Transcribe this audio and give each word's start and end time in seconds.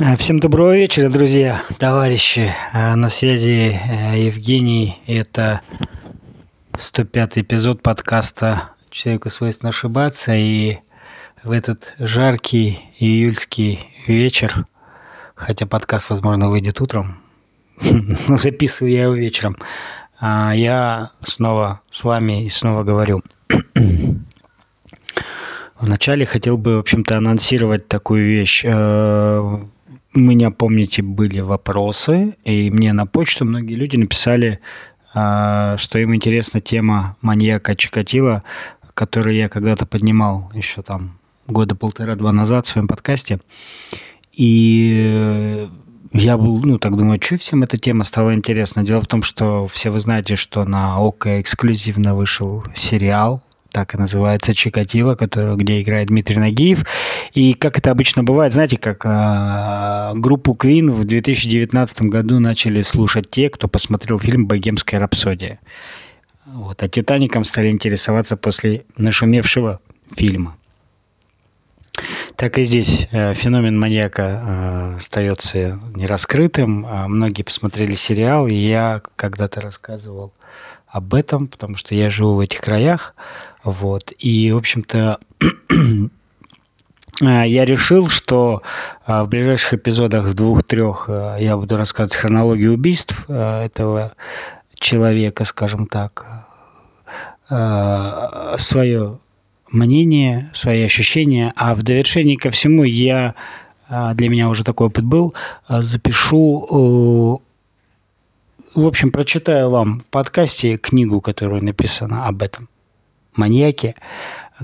Э, 0.00 0.14
всем 0.14 0.38
доброго 0.38 0.76
вечера, 0.76 1.10
друзья, 1.10 1.60
товарищи. 1.78 2.54
Э, 2.72 2.94
на 2.94 3.08
связи 3.08 3.76
э, 3.82 4.26
Евгений. 4.26 5.00
Это 5.08 5.60
105 6.78 7.38
эпизод 7.38 7.82
подкаста 7.82 8.70
«Человеку 8.90 9.28
свойственно 9.28 9.70
ошибаться». 9.70 10.36
И 10.36 10.78
в 11.42 11.50
этот 11.50 11.94
жаркий 11.98 12.78
июльский 13.00 13.80
вечер, 14.06 14.64
хотя 15.34 15.66
подкаст, 15.66 16.10
возможно, 16.10 16.48
выйдет 16.48 16.80
утром, 16.80 17.18
но 17.80 18.36
записываю 18.38 18.92
я 18.92 19.02
его 19.04 19.14
вечером, 19.14 19.56
я 20.20 21.10
снова 21.26 21.80
с 21.90 22.04
вами 22.04 22.44
и 22.44 22.50
снова 22.50 22.84
говорю. 22.84 23.24
Вначале 25.80 26.24
хотел 26.24 26.56
бы, 26.56 26.76
в 26.76 26.80
общем-то, 26.80 27.16
анонсировать 27.16 27.88
такую 27.88 28.26
вещь 28.26 28.64
у 30.14 30.20
меня, 30.20 30.50
помните, 30.50 31.02
были 31.02 31.40
вопросы, 31.40 32.36
и 32.44 32.70
мне 32.70 32.92
на 32.92 33.06
почту 33.06 33.44
многие 33.44 33.74
люди 33.74 33.96
написали, 33.96 34.60
а, 35.14 35.76
что 35.76 35.98
им 35.98 36.14
интересна 36.14 36.60
тема 36.60 37.16
маньяка 37.20 37.76
Чикатила, 37.76 38.42
которую 38.94 39.36
я 39.36 39.48
когда-то 39.48 39.86
поднимал 39.86 40.50
еще 40.54 40.82
там 40.82 41.18
года 41.46 41.74
полтора-два 41.74 42.32
назад 42.32 42.66
в 42.66 42.70
своем 42.70 42.88
подкасте. 42.88 43.38
И 44.32 45.68
я 46.12 46.38
был, 46.38 46.58
ну, 46.60 46.78
так 46.78 46.96
думаю, 46.96 47.20
что 47.22 47.36
всем 47.36 47.62
эта 47.62 47.76
тема 47.76 48.04
стала 48.04 48.34
интересна. 48.34 48.82
Дело 48.84 49.00
в 49.00 49.06
том, 49.06 49.22
что 49.22 49.66
все 49.66 49.90
вы 49.90 50.00
знаете, 50.00 50.36
что 50.36 50.64
на 50.64 50.98
ОК 51.00 51.26
эксклюзивно 51.26 52.14
вышел 52.14 52.64
сериал 52.74 53.42
так 53.78 53.94
и 53.94 53.96
называется 53.96 54.54
Чикатило, 54.54 55.14
который, 55.14 55.54
где 55.54 55.80
играет 55.80 56.08
Дмитрий 56.08 56.38
Нагиев. 56.38 56.84
И 57.32 57.54
как 57.54 57.78
это 57.78 57.92
обычно 57.92 58.24
бывает, 58.24 58.52
знаете, 58.52 58.76
как 58.76 59.02
а, 59.04 60.14
группу 60.16 60.56
Queen 60.58 60.90
в 60.90 61.04
2019 61.04 62.02
году 62.02 62.40
начали 62.40 62.82
слушать 62.82 63.30
те, 63.30 63.48
кто 63.48 63.68
посмотрел 63.68 64.18
фильм 64.18 64.48
«Богемская 64.48 64.98
рапсодия». 64.98 65.60
Вот, 66.44 66.82
а 66.82 66.88
«Титаником» 66.88 67.44
стали 67.44 67.68
интересоваться 67.68 68.36
после 68.36 68.84
нашумевшего 68.96 69.78
фильма. 70.16 70.56
Так 72.34 72.58
и 72.58 72.64
здесь 72.64 73.06
э, 73.12 73.32
феномен 73.34 73.78
маньяка 73.78 74.22
э, 74.22 74.96
остается 74.96 75.78
нераскрытым. 75.94 76.84
А 76.84 77.06
многие 77.06 77.44
посмотрели 77.44 77.94
сериал, 77.94 78.48
и 78.48 78.54
я 78.56 79.02
когда-то 79.14 79.60
рассказывал 79.60 80.32
об 80.88 81.14
этом, 81.14 81.48
потому 81.48 81.76
что 81.76 81.94
я 81.94 82.10
живу 82.10 82.34
в 82.34 82.40
этих 82.40 82.60
краях. 82.60 83.14
Вот. 83.64 84.12
И, 84.18 84.50
в 84.52 84.56
общем-то, 84.56 85.18
я 87.20 87.64
решил, 87.64 88.08
что 88.08 88.62
а, 89.04 89.24
в 89.24 89.28
ближайших 89.28 89.74
эпизодах, 89.74 90.24
в 90.24 90.34
двух-трех, 90.34 91.06
а, 91.08 91.36
я 91.36 91.56
буду 91.56 91.76
рассказывать 91.76 92.16
хронологию 92.16 92.74
убийств 92.74 93.28
этого 93.28 94.12
человека, 94.74 95.44
скажем 95.44 95.86
так, 95.86 96.46
свое 98.58 99.18
мнение, 99.72 100.50
свои 100.52 100.82
ощущения, 100.84 101.52
а 101.56 101.74
в 101.74 101.82
довершении 101.82 102.36
ко 102.36 102.50
всему 102.50 102.84
я, 102.84 103.34
для 103.88 104.28
меня 104.28 104.50
уже 104.50 104.64
такой 104.64 104.88
опыт 104.88 105.04
был, 105.04 105.34
запишу 105.66 107.40
в 108.74 108.86
общем, 108.86 109.10
прочитаю 109.10 109.70
вам 109.70 110.00
в 110.00 110.04
подкасте 110.04 110.76
книгу, 110.76 111.20
которая 111.20 111.62
написана 111.62 112.26
об 112.26 112.42
этом 112.42 112.68
маньяке. 113.38 113.94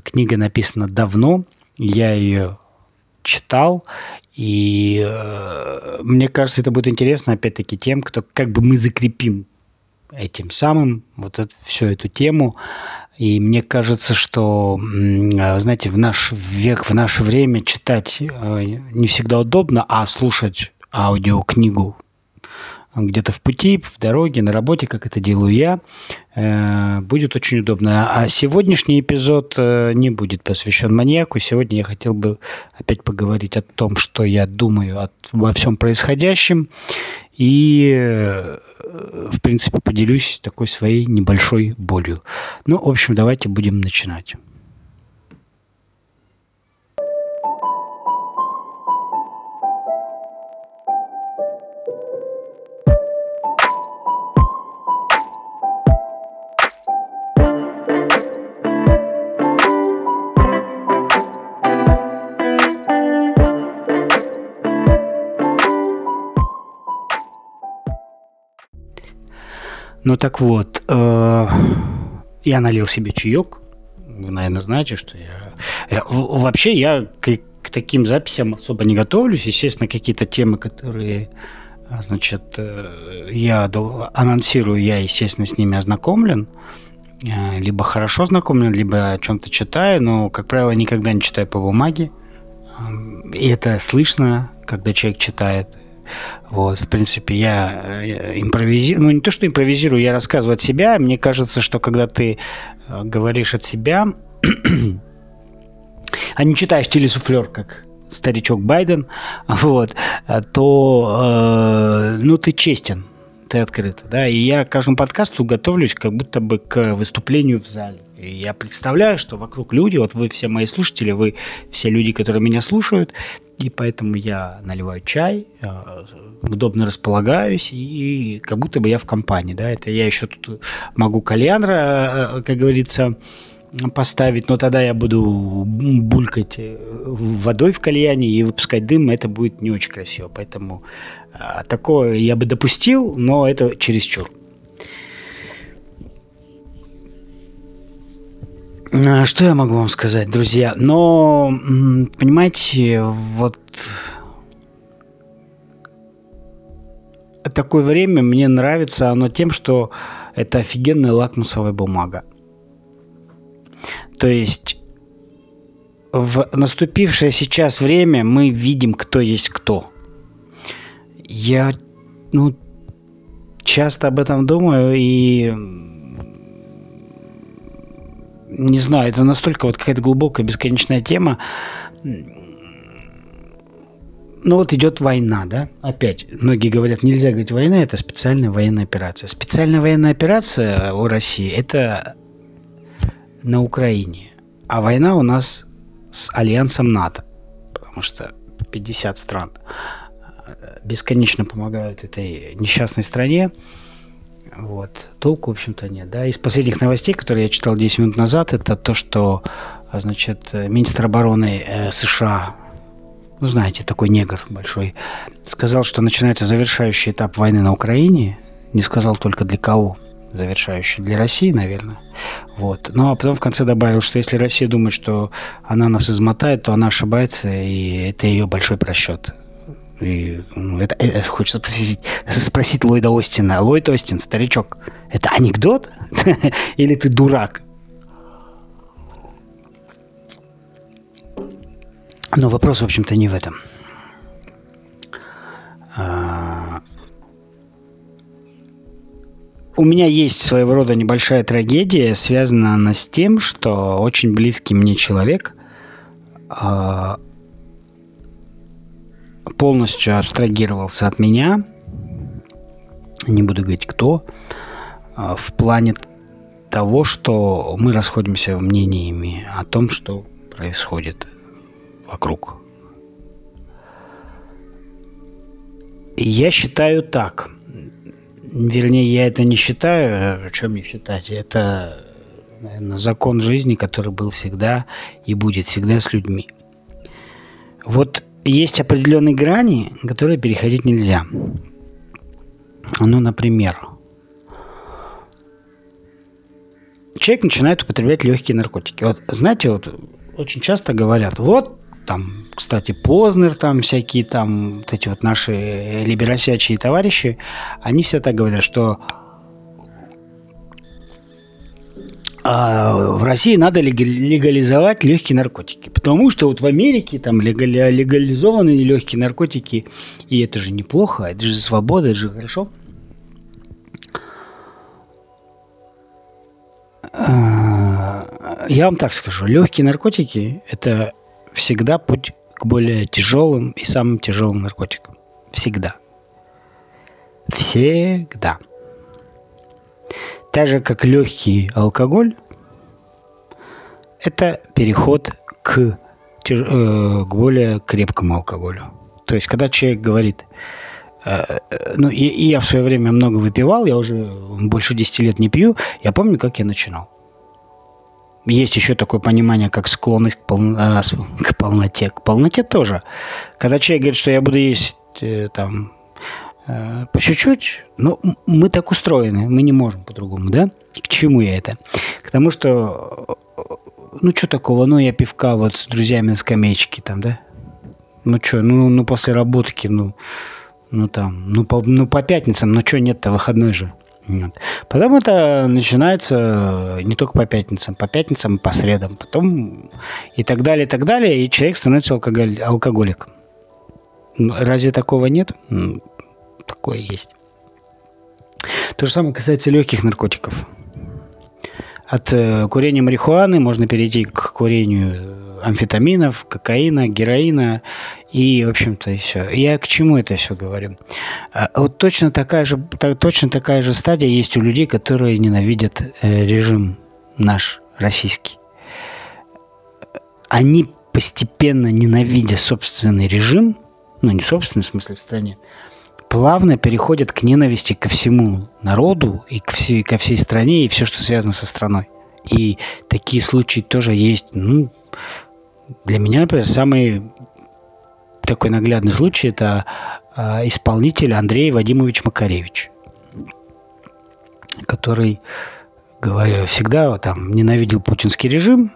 Книга 0.03 0.37
написана 0.37 0.89
давно, 0.89 1.45
я 1.79 2.13
ее 2.13 2.59
читал, 3.23 3.85
и 4.35 5.05
э, 5.07 5.99
мне 6.03 6.29
кажется, 6.29 6.61
это 6.61 6.71
будет 6.71 6.89
интересно, 6.89 7.35
опять-таки, 7.35 7.79
тем, 7.79 8.03
кто 8.03 8.25
как 8.33 8.51
бы 8.51 8.61
мы 8.61 8.77
закрепим 8.77 9.47
этим 10.13 10.51
самым 10.51 11.05
вот 11.17 11.39
это, 11.39 11.51
всю 11.63 11.87
эту 11.87 12.09
тему. 12.09 12.57
И 13.17 13.39
мне 13.39 13.63
кажется, 13.63 14.13
что, 14.13 14.81
знаете, 14.81 15.89
в 15.89 15.97
наш 15.97 16.33
век, 16.33 16.85
в 16.85 16.95
наше 16.95 17.23
время 17.23 17.61
читать 17.61 18.19
э, 18.21 18.25
не 18.25 19.07
всегда 19.07 19.39
удобно, 19.39 19.85
а 19.89 20.05
слушать 20.07 20.73
аудиокнигу 20.93 21.97
где-то 22.95 23.33
в 23.33 23.41
пути, 23.41 23.79
в 23.83 23.99
дороге, 23.99 24.43
на 24.43 24.53
работе, 24.53 24.87
как 24.87 25.07
это 25.07 25.21
делаю 25.21 25.53
я, 25.55 25.81
э, 26.35 27.01
будет 27.01 27.37
очень 27.37 27.61
удобно. 27.61 28.13
А 28.13 28.29
сегодняшний 28.29 29.01
эпизод 29.01 29.55
э, 29.57 29.93
не 29.95 30.11
будет 30.11 30.43
посвящен 30.43 30.95
маньяку. 30.95 31.39
Сегодня 31.39 31.79
я 31.79 31.85
хотел 31.85 32.15
бы 32.15 32.39
опять 32.79 33.03
поговорить 33.03 33.57
о 33.57 33.63
том, 33.63 33.97
что 33.97 34.25
я 34.25 34.47
думаю 34.47 35.11
обо 35.33 35.53
всем 35.53 35.77
происходящем. 35.77 36.69
И, 37.37 37.93
э, 37.97 38.59
в 39.33 39.41
принципе, 39.41 39.79
поделюсь 39.83 40.39
такой 40.43 40.69
своей 40.69 41.05
небольшой 41.07 41.75
болью. 41.77 42.23
Ну, 42.67 42.79
в 42.79 42.89
общем, 42.89 43.15
давайте 43.15 43.49
будем 43.49 43.81
начинать. 43.81 44.35
Ну 70.05 70.17
так 70.17 70.41
вот, 70.41 70.83
э, 70.87 71.49
я 72.45 72.61
налил 72.61 72.87
себе 72.87 73.13
чаек. 73.13 73.61
Вы, 74.07 74.31
наверное, 74.31 74.61
знаете, 74.61 74.97
что 74.97 75.17
я... 75.17 75.55
я 75.91 76.03
вообще 76.07 76.73
я 76.79 77.07
к, 77.21 77.39
к 77.63 77.71
таким 77.71 78.05
записям 78.05 78.55
особо 78.55 78.85
не 78.85 78.95
готовлюсь. 78.95 79.47
Естественно, 79.47 79.89
какие-то 79.89 80.27
темы, 80.27 80.59
которые 80.59 81.31
а, 81.89 82.03
значит, 82.03 82.55
э, 82.59 83.29
я 83.31 83.71
анонсирую, 84.13 84.83
я, 84.83 84.99
естественно, 84.99 85.47
с 85.47 85.57
ними 85.57 85.79
ознакомлен. 85.79 86.49
Э, 87.23 87.59
либо 87.59 87.83
хорошо 87.83 88.27
знакомлен, 88.27 88.73
либо 88.73 89.13
о 89.13 89.19
чем-то 89.19 89.49
читаю, 89.49 90.03
но, 90.03 90.29
как 90.29 90.47
правило, 90.47 90.71
никогда 90.73 91.13
не 91.13 91.21
читаю 91.21 91.47
по 91.47 91.61
бумаге. 91.61 92.11
И 93.33 93.49
это 93.49 93.79
слышно, 93.79 94.51
когда 94.67 94.93
человек 94.93 95.19
читает. 95.19 95.79
Вот, 96.51 96.79
в 96.79 96.89
принципе, 96.89 97.35
я 97.35 98.03
э, 98.03 98.41
импровизирую, 98.41 99.05
ну 99.05 99.11
не 99.11 99.21
то, 99.21 99.31
что 99.31 99.47
импровизирую, 99.47 100.03
я 100.03 100.13
рассказываю 100.13 100.55
от 100.55 100.61
себя. 100.61 100.99
Мне 100.99 101.19
кажется, 101.19 101.61
что 101.61 101.81
когда 101.81 102.07
ты 102.07 102.39
э, 102.89 103.03
говоришь 103.05 103.55
от 103.55 103.65
себя, 103.65 104.07
а 106.35 106.45
не 106.45 106.55
читаешь 106.55 106.89
телесуфлер, 106.89 107.45
как 107.45 107.85
старичок 108.11 108.63
Байден, 108.63 109.07
вот, 109.49 109.95
то, 110.53 111.21
э, 111.23 112.17
ну, 112.19 112.37
ты 112.39 112.53
честен, 112.53 113.05
ты 113.49 113.59
открыт, 113.59 114.05
да, 114.11 114.27
и 114.27 114.37
я 114.37 114.65
к 114.65 114.71
каждому 114.71 114.97
подкасту 114.97 115.45
готовлюсь 115.45 115.95
как 115.95 116.13
будто 116.15 116.41
бы 116.41 116.59
к 116.59 116.95
выступлению 116.95 117.61
в 117.61 117.67
зале. 117.67 118.01
И 118.25 118.37
я 118.37 118.55
представляю, 118.55 119.19
что 119.19 119.37
вокруг 119.37 119.73
люди, 119.73 119.97
вот 119.99 120.15
вы 120.15 120.29
все 120.29 120.49
мои 120.49 120.67
слушатели, 120.67 121.13
вы 121.13 121.35
все 121.71 121.91
люди, 121.91 122.13
которые 122.13 122.43
меня 122.43 122.61
слушают, 122.61 123.13
и 123.59 123.71
поэтому 123.71 124.17
я 124.17 124.61
наливаю 124.65 125.01
чай, 125.01 125.47
э, 125.61 126.05
удобно 126.43 126.87
располагаюсь, 126.87 127.71
и 127.73 128.41
как 128.43 128.59
будто 128.59 128.81
бы 128.81 128.89
я 128.89 128.99
в 128.99 129.05
компании, 129.05 129.55
да, 129.55 129.71
это 129.71 129.91
я 129.91 130.07
еще 130.07 130.27
тут 130.27 130.61
могу 130.95 131.21
кальян, 131.21 131.65
э, 131.65 132.43
как 132.43 132.57
говорится, 132.57 133.13
поставить, 133.95 134.49
но 134.49 134.57
тогда 134.57 134.81
я 134.83 134.95
буду 134.95 135.65
булькать 135.67 136.55
э, 136.59 136.77
водой 137.07 137.73
в 137.73 137.81
кальяне 137.81 138.29
и 138.29 138.43
выпускать 138.43 138.87
дым, 138.87 139.11
это 139.11 139.29
будет 139.29 139.61
не 139.61 139.71
очень 139.71 139.93
красиво, 139.93 140.31
поэтому 140.35 140.83
такое 141.69 142.15
я 142.15 142.37
бы 142.37 142.47
допустил, 142.47 143.17
но 143.17 143.49
это 143.49 143.77
чересчур. 143.77 144.31
Что 149.25 149.45
я 149.45 149.55
могу 149.55 149.75
вам 149.75 149.89
сказать, 149.89 150.31
друзья? 150.31 150.75
Но, 150.77 151.51
понимаете, 152.19 153.01
вот 153.03 153.59
такое 157.53 157.83
время 157.83 158.23
мне 158.23 158.47
нравится 158.47 159.11
оно 159.11 159.29
тем, 159.29 159.51
что 159.51 159.91
это 160.37 160.59
офигенная 160.59 161.13
лакмусовая 161.13 161.73
бумага. 161.73 162.25
То 164.19 164.29
есть 164.29 164.81
в 166.13 166.49
наступившее 166.53 167.33
сейчас 167.33 167.81
время 167.81 168.23
мы 168.23 168.51
видим, 168.51 168.95
кто 168.95 169.21
есть 169.21 169.49
кто. 169.49 169.91
Я 171.19 171.73
ну, 172.33 172.57
часто 173.65 174.07
об 174.07 174.21
этом 174.21 174.47
думаю 174.47 174.95
и 174.95 175.53
не 178.59 178.79
знаю, 178.79 179.09
это 179.09 179.25
настолько 179.25 179.67
вот 179.67 179.79
какая-то 179.79 180.03
глубокая, 180.03 180.47
бесконечная 180.47 181.01
тема. 181.01 181.39
ну 184.45 184.57
вот 184.57 184.73
идет 184.73 185.01
война, 185.01 185.45
да? 185.47 185.69
Опять, 185.81 186.27
многие 186.31 186.69
говорят, 186.69 187.03
нельзя 187.03 187.31
говорить 187.31 187.51
война, 187.51 187.83
это 187.83 187.97
специальная 187.97 188.51
военная 188.51 188.85
операция. 188.85 189.27
Специальная 189.27 189.81
военная 189.81 190.13
операция 190.13 190.93
у 190.93 191.09
России– 191.09 191.51
это 191.57 192.15
на 193.43 193.63
Украине. 193.63 194.33
А 194.69 194.81
война 194.81 195.17
у 195.17 195.23
нас 195.23 195.67
с 196.11 196.31
альянсом 196.35 196.93
НАТО, 196.93 197.25
потому 197.75 198.03
что 198.03 198.35
50 198.71 199.19
стран 199.19 199.53
бесконечно 200.85 201.45
помогают 201.45 202.05
этой 202.05 202.55
несчастной 202.57 203.03
стране. 203.03 203.51
Вот. 204.57 205.11
Толку, 205.19 205.51
в 205.51 205.55
общем-то, 205.55 205.89
нет. 205.89 206.11
Да? 206.11 206.27
Из 206.27 206.39
последних 206.39 206.81
новостей, 206.81 207.15
которые 207.15 207.45
я 207.45 207.49
читал 207.49 207.77
10 207.77 207.99
минут 207.99 208.17
назад, 208.17 208.53
это 208.53 208.77
то, 208.77 208.95
что 208.95 209.43
значит, 209.93 210.53
министр 210.53 211.07
обороны 211.07 211.63
э, 211.67 211.91
США 211.91 212.57
ну, 213.41 213.49
знаете, 213.49 213.85
такой 213.85 214.09
негр 214.09 214.41
большой, 214.49 214.95
сказал, 215.45 215.85
что 215.85 216.01
начинается 216.01 216.47
завершающий 216.47 217.13
этап 217.13 217.37
войны 217.37 217.63
на 217.63 217.73
Украине. 217.73 218.39
Не 218.73 218.81
сказал 218.81 219.17
только 219.17 219.45
для 219.45 219.59
кого 219.59 219.99
завершающий. 220.33 221.03
Для 221.03 221.17
России, 221.17 221.53
наверное. 221.53 221.99
Вот. 222.57 222.91
Ну, 222.95 223.11
а 223.11 223.15
потом 223.15 223.37
в 223.37 223.41
конце 223.41 223.65
добавил, 223.65 224.01
что 224.01 224.19
если 224.19 224.37
Россия 224.37 224.69
думает, 224.69 224.93
что 224.93 225.31
она 225.63 225.89
нас 225.89 226.11
измотает, 226.11 226.63
то 226.63 226.73
она 226.73 226.89
ошибается, 226.89 227.49
и 227.53 228.09
это 228.09 228.27
ее 228.27 228.47
большой 228.47 228.77
просчет. 228.77 229.35
И, 230.01 230.43
ну, 230.57 230.81
это, 230.81 230.97
это, 230.99 231.23
хочется 231.29 231.59
спросить, 231.59 232.01
спросить 232.29 232.85
Ллойда 232.85 233.17
Остина. 233.17 233.61
Ллойд 233.61 233.89
Остин, 233.89 234.19
старичок, 234.19 234.79
это 235.11 235.31
анекдот? 235.31 235.91
Или 236.77 236.95
ты 236.97 237.09
дурак? 237.09 237.63
Но 242.37 242.49
вопрос, 242.49 242.81
в 242.81 242.85
общем-то, 242.85 243.15
не 243.15 243.29
в 243.29 243.35
этом. 243.35 243.55
А, 245.97 246.83
у 249.77 249.85
меня 249.85 250.07
есть 250.07 250.41
своего 250.41 250.75
рода 250.75 250.97
небольшая 250.97 251.45
трагедия, 251.45 252.17
связанная 252.17 252.75
она 252.75 252.95
с 252.95 253.09
тем, 253.09 253.39
что 253.39 253.99
очень 253.99 254.35
близкий 254.35 254.75
мне 254.75 254.97
человек 254.97 255.55
а, 256.49 257.21
полностью 259.57 260.19
абстрагировался 260.19 261.07
от 261.07 261.19
меня, 261.19 261.65
не 263.27 263.43
буду 263.43 263.63
говорить 263.63 263.87
кто, 263.87 264.25
а, 265.17 265.37
в 265.37 265.53
плане 265.55 265.95
того, 266.71 267.05
что 267.05 267.77
мы 267.79 267.93
расходимся 267.93 268.59
мнениями 268.59 269.47
о 269.57 269.65
том, 269.65 269.89
что 269.89 270.27
происходит 270.51 271.27
вокруг. 272.07 272.57
Я 276.17 276.51
считаю 276.51 277.03
так. 277.03 277.51
Вернее, 278.43 279.05
я 279.05 279.27
это 279.27 279.45
не 279.45 279.57
считаю. 279.57 280.47
О 280.47 280.51
чем 280.51 280.73
мне 280.73 280.83
считать? 280.83 281.31
Это, 281.31 282.05
наверное, 282.61 282.99
закон 282.99 283.41
жизни, 283.41 283.75
который 283.75 284.13
был 284.13 284.31
всегда 284.31 284.87
и 285.27 285.35
будет 285.35 285.67
всегда 285.67 285.99
с 285.99 286.13
людьми. 286.13 286.49
Вот 287.85 288.25
есть 288.51 288.81
определенные 288.81 289.35
грани, 289.35 289.93
которые 290.07 290.39
переходить 290.39 290.85
нельзя. 290.85 291.25
Ну, 293.01 293.21
например, 293.21 293.79
человек 297.19 297.45
начинает 297.45 297.83
употреблять 297.83 298.25
легкие 298.25 298.57
наркотики. 298.57 299.05
Вот 299.05 299.23
знаете, 299.29 299.71
вот 299.71 299.99
очень 300.37 300.61
часто 300.61 300.93
говорят, 300.93 301.39
вот 301.39 301.79
там, 302.07 302.31
кстати, 302.55 302.93
Познер, 302.93 303.55
там 303.55 303.81
всякие 303.81 304.25
там 304.25 304.79
вот 304.79 304.93
эти 304.93 305.09
вот 305.09 305.23
наши 305.23 306.05
либеросячие 306.05 306.77
товарищи, 306.77 307.39
они 307.81 308.03
все 308.03 308.21
так 308.21 308.35
говорят, 308.35 308.63
что 308.63 309.01
а 312.47 312.95
в 312.95 313.25
России 313.25 313.57
надо 313.57 313.81
легализовать 313.81 315.03
легкие 315.03 315.35
наркотики. 315.35 315.89
Потому 315.89 316.31
что 316.31 316.47
вот 316.47 316.61
в 316.61 316.67
Америке 316.67 317.19
там 317.19 317.41
легализованы 317.41 318.85
легкие 318.85 319.19
наркотики, 319.19 319.87
и 320.29 320.41
это 320.43 320.59
же 320.59 320.71
неплохо, 320.71 321.25
это 321.25 321.43
же 321.43 321.55
свобода, 321.55 322.11
это 322.11 322.19
же 322.19 322.29
хорошо. 322.29 322.69
А, 327.15 328.67
я 328.69 328.85
вам 328.87 328.97
так 328.97 329.15
скажу, 329.15 329.47
легкие 329.47 329.87
наркотики– 329.87 330.63
это 330.69 331.13
всегда 331.55 331.97
путь 331.97 332.33
к 332.55 332.67
более 332.67 333.07
тяжелым 333.07 333.71
и 333.71 333.87
самым 333.87 334.19
тяжелым 334.19 334.61
наркотикам. 334.61 335.17
Всегда. 335.51 335.95
Всегда. 337.49 338.59
Так 340.55 340.69
же, 340.69 340.81
как 340.81 341.05
легкий 341.05 341.69
алкоголь, 341.75 342.37
это 344.21 344.61
переход 344.77 345.33
к, 345.63 345.99
э, 346.49 347.25
к 347.25 347.35
более 347.35 347.81
крепкому 347.81 348.37
алкоголю. 348.37 348.85
То 349.27 349.35
есть, 349.35 349.49
когда 349.49 349.69
человек 349.69 350.01
говорит, 350.01 350.45
э, 351.25 351.59
э, 351.71 351.95
ну, 351.97 352.09
и, 352.09 352.27
и 352.27 352.47
я 352.47 352.61
в 352.61 352.67
свое 352.67 352.85
время 352.85 353.11
много 353.11 353.39
выпивал, 353.39 353.85
я 353.85 353.97
уже 353.97 354.33
больше 354.61 354.95
10 354.95 355.19
лет 355.19 355.41
не 355.41 355.49
пью, 355.49 355.75
я 356.05 356.13
помню, 356.13 356.39
как 356.39 356.61
я 356.61 356.65
начинал. 356.65 357.11
Есть 358.47 358.77
еще 358.77 358.95
такое 358.95 359.19
понимание, 359.19 359.71
как 359.71 359.89
склонность 359.89 360.37
к, 360.37 360.47
пол... 360.47 360.61
А, 360.79 361.03
к 361.03 361.57
полноте. 361.57 362.11
К 362.11 362.23
полноте 362.23 362.63
тоже. 362.63 363.03
Когда 363.59 363.81
человек 363.81 364.03
говорит, 364.03 364.17
что 364.17 364.31
я 364.31 364.41
буду 364.41 364.59
есть 364.59 364.99
там 365.53 365.91
по 366.67 367.21
чуть-чуть, 367.21 367.83
ну, 367.99 368.19
мы 368.47 368.71
так 368.71 368.91
устроены, 368.91 369.49
мы 369.49 369.63
не 369.63 369.73
можем 369.73 370.05
по-другому, 370.05 370.51
да? 370.51 370.71
К 370.93 371.09
чему 371.09 371.41
я 371.43 371.59
это? 371.59 371.77
К 372.23 372.31
тому, 372.31 372.51
что, 372.51 373.37
ну, 374.23 374.31
что 374.31 374.47
такого, 374.47 374.87
ну, 374.87 374.99
я 374.99 375.13
пивка 375.13 375.57
вот 375.57 375.77
с 375.77 375.87
друзьями 375.87 376.29
на 376.31 376.37
скамеечке 376.37 377.03
там, 377.03 377.21
да? 377.21 377.41
Ну, 378.25 378.39
что, 378.43 378.63
ну, 378.63 378.89
ну, 378.89 379.05
после 379.05 379.35
работки, 379.35 379.89
ну, 379.89 380.15
ну, 380.91 381.09
там, 381.09 381.53
ну, 381.53 381.65
по, 381.65 381.83
ну, 381.85 382.07
по 382.07 382.23
пятницам, 382.23 382.73
ну, 382.73 382.81
что 382.81 382.99
нет-то, 382.99 383.31
выходной 383.31 383.73
же. 383.73 383.93
Вот. 384.27 384.59
Потом 384.89 385.17
это 385.17 385.67
начинается 385.69 386.99
не 387.03 387.15
только 387.15 387.35
по 387.35 387.45
пятницам, 387.45 387.95
по 387.95 388.09
пятницам 388.09 388.59
по 388.59 388.73
средам, 388.73 389.17
потом 389.17 389.91
и 390.35 390.43
так 390.43 390.63
далее, 390.63 390.87
и 390.87 390.89
так 390.89 391.05
далее, 391.05 391.45
и 391.45 391.51
человек 391.51 391.77
становится 391.77 392.15
алкоголь, 392.15 392.59
алкоголиком. 392.63 393.33
Разве 394.39 394.93
такого 394.93 395.27
нет? 395.27 395.53
Такое 396.75 396.99
есть. 396.99 397.31
То 398.97 399.07
же 399.07 399.13
самое 399.13 399.33
касается 399.33 399.71
легких 399.71 400.03
наркотиков. 400.03 400.67
От 402.07 402.33
э, 402.33 402.69
курения 402.69 403.01
марихуаны 403.01 403.61
можно 403.61 403.87
перейти 403.87 404.25
к 404.25 404.53
курению 404.53 405.61
амфетаминов, 405.63 406.45
кокаина, 406.45 407.09
героина 407.09 407.83
и, 408.31 408.65
в 408.65 408.69
общем-то, 408.69 409.13
и 409.13 409.17
все. 409.17 409.49
Я 409.49 409.79
к 409.79 409.87
чему 409.87 410.19
это 410.19 410.37
все 410.37 410.55
говорю? 410.55 410.97
А, 411.53 411.71
вот 411.75 411.97
точно 411.97 412.31
такая 412.31 412.65
же, 412.65 412.77
точно 413.19 413.49
такая 413.49 413.81
же 413.81 413.95
стадия 413.95 414.29
есть 414.29 414.57
у 414.57 414.61
людей, 414.61 414.87
которые 414.87 415.39
ненавидят 415.39 416.03
э, 416.21 416.45
режим 416.45 416.99
наш, 417.39 417.81
российский. 417.99 418.59
Они 420.49 420.91
постепенно, 421.13 421.91
ненавидя 421.91 422.57
собственный 422.57 423.29
режим, 423.29 423.79
ну, 424.21 424.33
не 424.33 424.43
собственный 424.43 424.83
в 424.83 424.87
смысле 424.87 425.15
в 425.15 425.19
стране, 425.19 425.57
плавно 426.35 426.77
переходят 426.77 427.31
к 427.31 427.45
ненависти 427.45 427.93
ко 427.93 428.09
всему 428.09 428.69
народу 428.83 429.45
и 429.49 429.61
ко 429.61 429.73
всей, 429.73 430.03
ко 430.03 430.17
всей 430.17 430.37
стране 430.37 430.85
и 430.85 430.89
все, 430.89 431.05
что 431.05 431.23
связано 431.23 431.53
со 431.53 431.65
страной. 431.65 432.09
И 432.51 432.77
такие 433.09 433.41
случаи 433.41 433.83
тоже 433.83 434.15
есть. 434.15 434.47
Ну, 434.51 434.91
для 436.05 436.19
меня, 436.19 436.41
например, 436.41 436.67
самый 436.67 437.23
такой 438.41 438.71
наглядный 438.71 439.13
случай– 439.13 439.49
это 439.51 439.85
э, 440.35 440.67
исполнитель 440.67 441.35
Андрей 441.35 441.71
Вадимович 441.71 442.25
Макаревич, 442.25 442.91
который 444.89 445.41
говоря, 446.21 446.67
всегда 446.67 447.17
там 447.19 447.55
ненавидел 447.55 448.01
путинский 448.01 448.51
режим, 448.51 448.91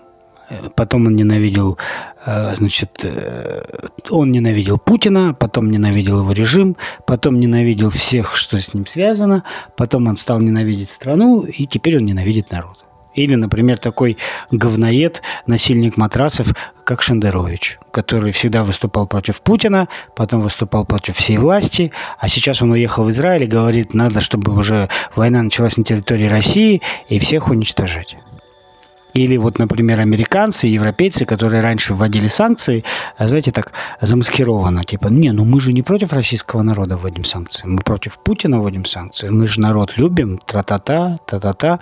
потом 0.74 1.06
он 1.06 1.14
ненавидел, 1.14 1.78
э, 2.17 2.17
значит, 2.56 2.90
э, 3.04 3.62
он 4.10 4.30
ненавидел 4.32 4.78
Путина, 4.78 5.32
потом 5.32 5.70
ненавидел 5.70 6.20
его 6.20 6.32
режим, 6.32 6.76
потом 7.06 7.40
ненавидел 7.40 7.88
всех, 7.88 8.36
что 8.36 8.60
с 8.60 8.74
ним 8.74 8.86
связано, 8.86 9.44
потом 9.76 10.08
он 10.08 10.16
стал 10.16 10.38
ненавидеть 10.40 10.90
страну, 10.90 11.44
и 11.44 11.64
теперь 11.64 11.96
он 11.96 12.04
ненавидит 12.04 12.50
народ. 12.50 12.84
Или, 13.14 13.34
например, 13.34 13.78
такой 13.78 14.18
говноед, 14.50 15.22
насильник 15.46 15.96
матрасов, 15.96 16.54
как 16.84 17.00
Шендерович, 17.02 17.78
который 17.90 18.30
всегда 18.32 18.62
выступал 18.62 19.06
против 19.06 19.40
Путина, 19.40 19.88
потом 20.14 20.40
выступал 20.40 20.84
против 20.84 21.16
всей 21.16 21.38
власти, 21.38 21.92
а 22.18 22.28
сейчас 22.28 22.60
он 22.60 22.72
уехал 22.72 23.04
в 23.04 23.10
Израиль 23.10 23.44
и 23.44 23.46
говорит, 23.46 23.94
надо, 23.94 24.20
чтобы 24.20 24.54
уже 24.54 24.90
война 25.16 25.42
началась 25.42 25.78
на 25.78 25.84
территории 25.84 26.28
России 26.28 26.82
и 27.08 27.18
всех 27.18 27.48
уничтожать. 27.48 28.16
Или 29.14 29.36
вот, 29.36 29.58
например, 29.58 30.00
американцы, 30.00 30.66
европейцы, 30.68 31.24
которые 31.24 31.62
раньше 31.62 31.94
вводили 31.94 32.28
санкции, 32.28 32.84
а, 33.16 33.26
знаете, 33.26 33.52
так 33.52 33.72
замаскированно, 34.00 34.84
типа, 34.84 35.08
не, 35.08 35.32
ну 35.32 35.44
мы 35.44 35.60
же 35.60 35.72
не 35.72 35.82
против 35.82 36.12
российского 36.12 36.62
народа 36.62 36.96
вводим 36.96 37.24
санкции, 37.24 37.66
мы 37.66 37.80
против 37.82 38.18
Путина 38.18 38.60
вводим 38.60 38.84
санкции, 38.84 39.28
мы 39.28 39.46
же 39.46 39.60
народ 39.60 39.96
любим, 39.96 40.38
тра-та-та, 40.38 41.18
та-та-та. 41.26 41.80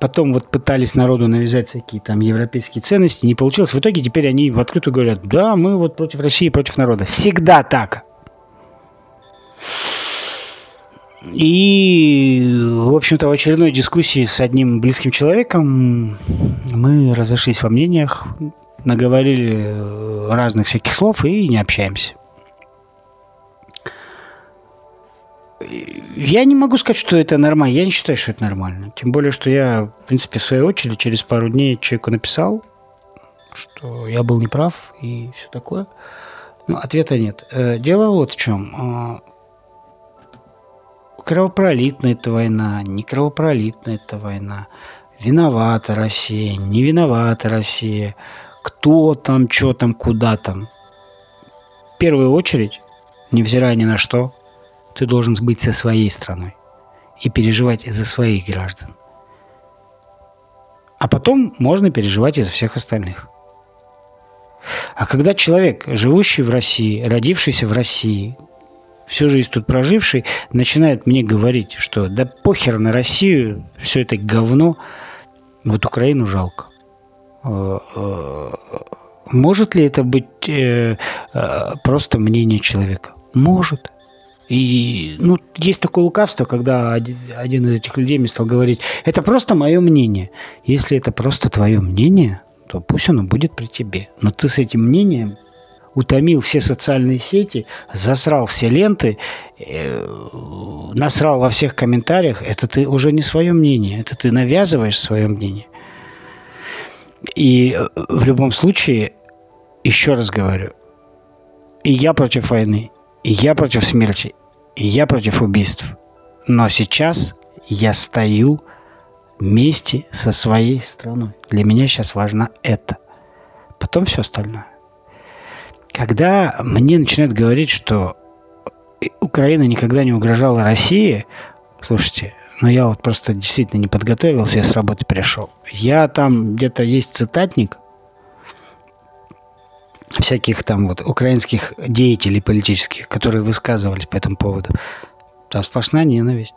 Потом 0.00 0.32
вот 0.32 0.48
пытались 0.48 0.94
народу 0.94 1.28
навязать 1.28 1.68
всякие 1.68 2.00
там 2.00 2.20
европейские 2.20 2.80
ценности, 2.80 3.26
не 3.26 3.34
получилось. 3.34 3.74
В 3.74 3.78
итоге 3.78 4.00
теперь 4.00 4.26
они 4.26 4.50
в 4.50 4.58
открытую 4.58 4.94
говорят, 4.94 5.20
да, 5.24 5.54
мы 5.54 5.76
вот 5.76 5.96
против 5.96 6.20
России, 6.20 6.48
против 6.48 6.78
народа. 6.78 7.04
Всегда 7.04 7.62
так. 7.62 8.04
И, 11.32 12.42
в 12.72 12.94
общем-то, 12.94 13.28
в 13.28 13.30
очередной 13.30 13.70
дискуссии 13.70 14.24
с 14.24 14.40
одним 14.40 14.80
близким 14.80 15.10
человеком 15.10 16.18
мы 16.72 17.14
разошлись 17.14 17.62
во 17.62 17.70
мнениях, 17.70 18.26
наговорили 18.84 20.28
разных 20.30 20.66
всяких 20.66 20.94
слов 20.94 21.24
и 21.24 21.48
не 21.48 21.58
общаемся. 21.58 22.14
Я 26.16 26.44
не 26.44 26.54
могу 26.54 26.76
сказать, 26.76 26.98
что 26.98 27.16
это 27.16 27.38
нормально. 27.38 27.74
Я 27.74 27.84
не 27.84 27.90
считаю, 27.90 28.16
что 28.16 28.32
это 28.32 28.44
нормально. 28.44 28.92
Тем 28.94 29.12
более, 29.12 29.32
что 29.32 29.48
я, 29.48 29.84
в 29.84 30.06
принципе, 30.06 30.38
в 30.38 30.42
свою 30.42 30.66
очередь, 30.66 30.98
через 30.98 31.22
пару 31.22 31.48
дней 31.48 31.78
человеку 31.80 32.10
написал, 32.10 32.62
что 33.54 34.06
я 34.06 34.22
был 34.22 34.40
неправ 34.40 34.92
и 35.00 35.30
все 35.34 35.48
такое. 35.48 35.86
Но 36.66 36.76
ответа 36.76 37.18
нет. 37.18 37.46
Э, 37.50 37.78
дело 37.78 38.10
вот 38.10 38.32
в 38.32 38.36
чем. 38.36 39.22
Кровопролитная 41.24 42.12
эта 42.12 42.30
война, 42.30 42.82
не 42.82 43.02
кровопролитная 43.02 43.94
эта 43.94 44.18
война. 44.18 44.66
Виновата 45.18 45.94
Россия, 45.94 46.56
не 46.56 46.82
виновата 46.82 47.48
Россия. 47.48 48.14
Кто 48.62 49.14
там, 49.14 49.48
что 49.48 49.72
там, 49.72 49.94
куда 49.94 50.36
там. 50.36 50.68
В 51.94 51.98
первую 51.98 52.32
очередь, 52.32 52.82
невзирая 53.32 53.74
ни 53.74 53.84
на 53.84 53.96
что, 53.96 54.34
ты 54.94 55.06
должен 55.06 55.34
быть 55.40 55.62
со 55.62 55.72
своей 55.72 56.10
страной 56.10 56.54
и 57.22 57.30
переживать 57.30 57.86
за 57.86 58.04
своих 58.04 58.46
граждан. 58.46 58.94
А 60.98 61.08
потом 61.08 61.54
можно 61.58 61.90
переживать 61.90 62.36
и 62.36 62.42
за 62.42 62.50
всех 62.50 62.76
остальных. 62.76 63.28
А 64.94 65.06
когда 65.06 65.34
человек, 65.34 65.84
живущий 65.86 66.42
в 66.42 66.50
России, 66.50 67.02
родившийся 67.02 67.66
в 67.66 67.72
России, 67.72 68.36
всю 69.06 69.28
жизнь 69.28 69.50
тут 69.50 69.66
проживший, 69.66 70.24
начинает 70.52 71.06
мне 71.06 71.22
говорить, 71.22 71.74
что 71.78 72.08
да 72.08 72.26
похер 72.26 72.78
на 72.78 72.92
Россию, 72.92 73.64
все 73.78 74.02
это 74.02 74.16
говно, 74.16 74.76
вот 75.64 75.84
Украину 75.86 76.26
жалко. 76.26 76.66
Э, 77.44 77.78
э, 77.96 78.50
может 79.32 79.74
ли 79.74 79.84
это 79.84 80.02
быть 80.02 80.48
э, 80.48 80.96
просто 81.82 82.18
мнение 82.18 82.58
человека? 82.58 83.14
Может. 83.34 83.90
И 84.48 85.16
ну, 85.18 85.38
есть 85.56 85.80
такое 85.80 86.04
лукавство, 86.04 86.44
когда 86.44 86.92
один, 86.92 87.64
из 87.64 87.70
этих 87.70 87.96
людей 87.96 88.18
мне 88.18 88.28
стал 88.28 88.44
говорить, 88.46 88.80
это 89.04 89.22
просто 89.22 89.54
мое 89.54 89.80
мнение. 89.80 90.30
Если 90.64 90.98
это 90.98 91.12
просто 91.12 91.48
твое 91.48 91.80
мнение, 91.80 92.42
то 92.68 92.80
пусть 92.80 93.08
оно 93.08 93.22
будет 93.22 93.56
при 93.56 93.66
тебе. 93.66 94.08
Но 94.20 94.30
ты 94.30 94.48
с 94.48 94.58
этим 94.58 94.82
мнением 94.82 95.36
утомил 95.94 96.40
все 96.40 96.60
социальные 96.60 97.18
сети, 97.18 97.66
засрал 97.92 98.46
все 98.46 98.68
ленты, 98.68 99.18
э, 99.58 100.06
насрал 100.94 101.40
во 101.40 101.50
всех 101.50 101.74
комментариях, 101.74 102.42
это 102.42 102.66
ты 102.66 102.86
уже 102.86 103.12
не 103.12 103.22
свое 103.22 103.52
мнение, 103.52 104.00
это 104.00 104.16
ты 104.16 104.30
навязываешь 104.32 104.98
свое 104.98 105.28
мнение. 105.28 105.66
И 107.34 107.76
э, 107.76 107.88
в 108.08 108.24
любом 108.24 108.52
случае, 108.52 109.12
еще 109.82 110.14
раз 110.14 110.30
говорю, 110.30 110.72
и 111.82 111.92
я 111.92 112.14
против 112.14 112.50
войны, 112.50 112.90
и 113.22 113.32
я 113.32 113.54
против 113.54 113.84
смерти, 113.84 114.34
и 114.76 114.86
я 114.86 115.06
против 115.06 115.42
убийств. 115.42 115.86
Но 116.46 116.68
сейчас 116.68 117.34
я 117.68 117.92
стою 117.92 118.62
вместе 119.38 120.06
со 120.10 120.32
своей 120.32 120.80
страной. 120.80 121.30
Для 121.50 121.64
меня 121.64 121.86
сейчас 121.86 122.14
важно 122.14 122.50
это. 122.62 122.98
Потом 123.78 124.04
все 124.04 124.20
остальное. 124.20 124.73
Когда 125.94 126.56
мне 126.58 126.98
начинают 126.98 127.32
говорить, 127.32 127.70
что 127.70 128.16
Украина 129.20 129.62
никогда 129.62 130.02
не 130.02 130.12
угрожала 130.12 130.64
России, 130.64 131.24
слушайте, 131.80 132.34
ну 132.60 132.66
я 132.68 132.88
вот 132.88 133.00
просто 133.00 133.32
действительно 133.32 133.80
не 133.80 133.86
подготовился, 133.86 134.58
я 134.58 134.64
с 134.64 134.72
работы 134.72 135.06
пришел. 135.06 135.50
Я 135.70 136.08
там 136.08 136.56
где-то 136.56 136.82
есть 136.82 137.14
цитатник 137.14 137.78
всяких 140.10 140.64
там 140.64 140.88
вот 140.88 141.00
украинских 141.00 141.74
деятелей 141.78 142.40
политических, 142.40 143.08
которые 143.08 143.42
высказывались 143.42 144.06
по 144.06 144.16
этому 144.16 144.36
поводу. 144.36 144.70
Там 145.48 145.62
сплошная 145.62 146.04
ненависть. 146.04 146.56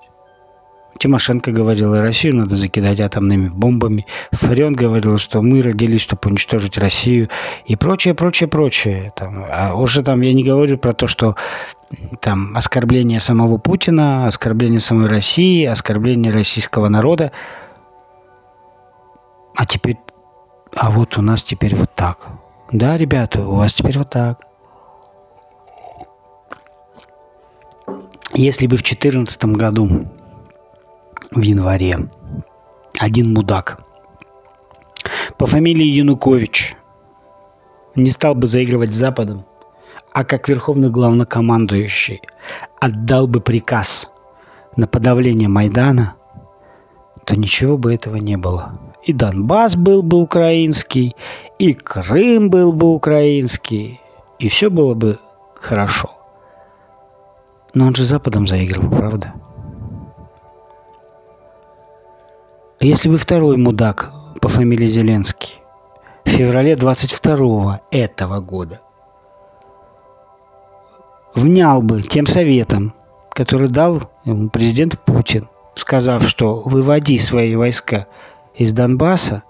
Тимошенко 0.98 1.52
говорила, 1.52 2.02
Россию 2.02 2.36
надо 2.36 2.56
закидать 2.56 3.00
атомными 3.00 3.50
бомбами. 3.50 4.06
Фарион 4.32 4.74
говорил, 4.74 5.18
что 5.18 5.42
мы 5.42 5.62
родились, 5.62 6.02
чтобы 6.02 6.22
уничтожить 6.26 6.78
Россию. 6.78 7.30
И 7.66 7.76
прочее, 7.76 8.14
прочее, 8.14 8.48
прочее. 8.48 9.14
Там, 9.16 9.46
а 9.52 9.76
уже 9.76 10.04
там 10.04 10.22
я 10.22 10.34
не 10.34 10.44
говорю 10.44 10.78
про 10.78 10.94
то, 10.94 11.08
что 11.08 11.36
там 12.20 12.56
оскорбление 12.56 13.20
самого 13.20 13.58
Путина, 13.58 14.28
оскорбление 14.28 14.80
самой 14.80 15.08
России, 15.08 15.66
оскорбление 15.66 16.32
российского 16.32 16.88
народа. 16.88 17.32
А 19.56 19.66
теперь, 19.66 19.98
а 20.76 20.90
вот 20.92 21.18
у 21.18 21.22
нас 21.22 21.44
теперь 21.44 21.76
вот 21.76 21.94
так. 21.96 22.28
Да, 22.72 22.98
ребята, 22.98 23.42
у 23.42 23.56
вас 23.56 23.74
теперь 23.74 23.98
вот 23.98 24.10
так. 24.10 24.42
Если 28.34 28.68
бы 28.68 28.76
в 28.76 28.84
2014 28.84 29.46
году 29.46 30.06
в 31.32 31.42
январе 31.42 32.10
один 33.00 33.34
мудак 33.34 33.80
по 35.38 35.46
фамилии 35.46 35.86
Янукович 35.86 36.76
не 37.96 38.10
стал 38.10 38.36
бы 38.36 38.48
заигрывать 38.48 38.92
с 38.92 38.98
Западом, 38.98 39.46
а 40.14 40.24
как 40.24 40.50
верховный 40.50 40.90
главнокомандующий 40.90 42.22
отдал 42.80 43.28
бы 43.28 43.42
приказ 43.42 44.10
на 44.76 44.88
подавление 44.88 45.48
Майдана, 45.48 46.16
то 47.26 47.36
ничего 47.36 47.78
бы 47.78 47.94
этого 47.94 48.16
не 48.16 48.38
было. 48.38 48.80
И 49.04 49.14
Донбасс 49.14 49.76
был 49.76 50.04
бы 50.04 50.18
украинский, 50.18 51.16
и 51.60 51.74
Крым 51.74 52.50
был 52.50 52.74
бы 52.74 52.94
украинский, 52.94 54.02
и 54.40 54.48
все 54.48 54.70
было 54.70 54.94
бы 54.94 55.20
хорошо. 55.56 56.12
Но 57.74 57.88
он 57.88 57.96
же 57.96 58.06
Западом 58.06 58.48
заигрывал, 58.48 58.96
правда? 58.98 59.34
Если 62.80 63.10
бы 63.10 63.18
второй 63.18 63.58
мудак 63.58 64.12
по 64.40 64.50
фамилии 64.50 64.86
Зеленский 64.86 65.60
в 66.26 66.30
феврале 66.30 66.76
22 66.76 67.82
этого 67.90 68.40
года 68.40 68.82
внял 71.34 71.82
бы 71.82 72.02
тем 72.04 72.28
советом, 72.28 72.94
который 73.32 73.68
дал 73.70 74.04
ему 74.26 74.50
президент 74.50 75.00
Путин, 75.00 75.48
сказав, 75.76 76.28
что 76.28 76.62
выводи 76.66 77.18
свои 77.18 77.56
войска 77.56 78.08
из 78.56 78.74
Донбасса, 78.74 79.44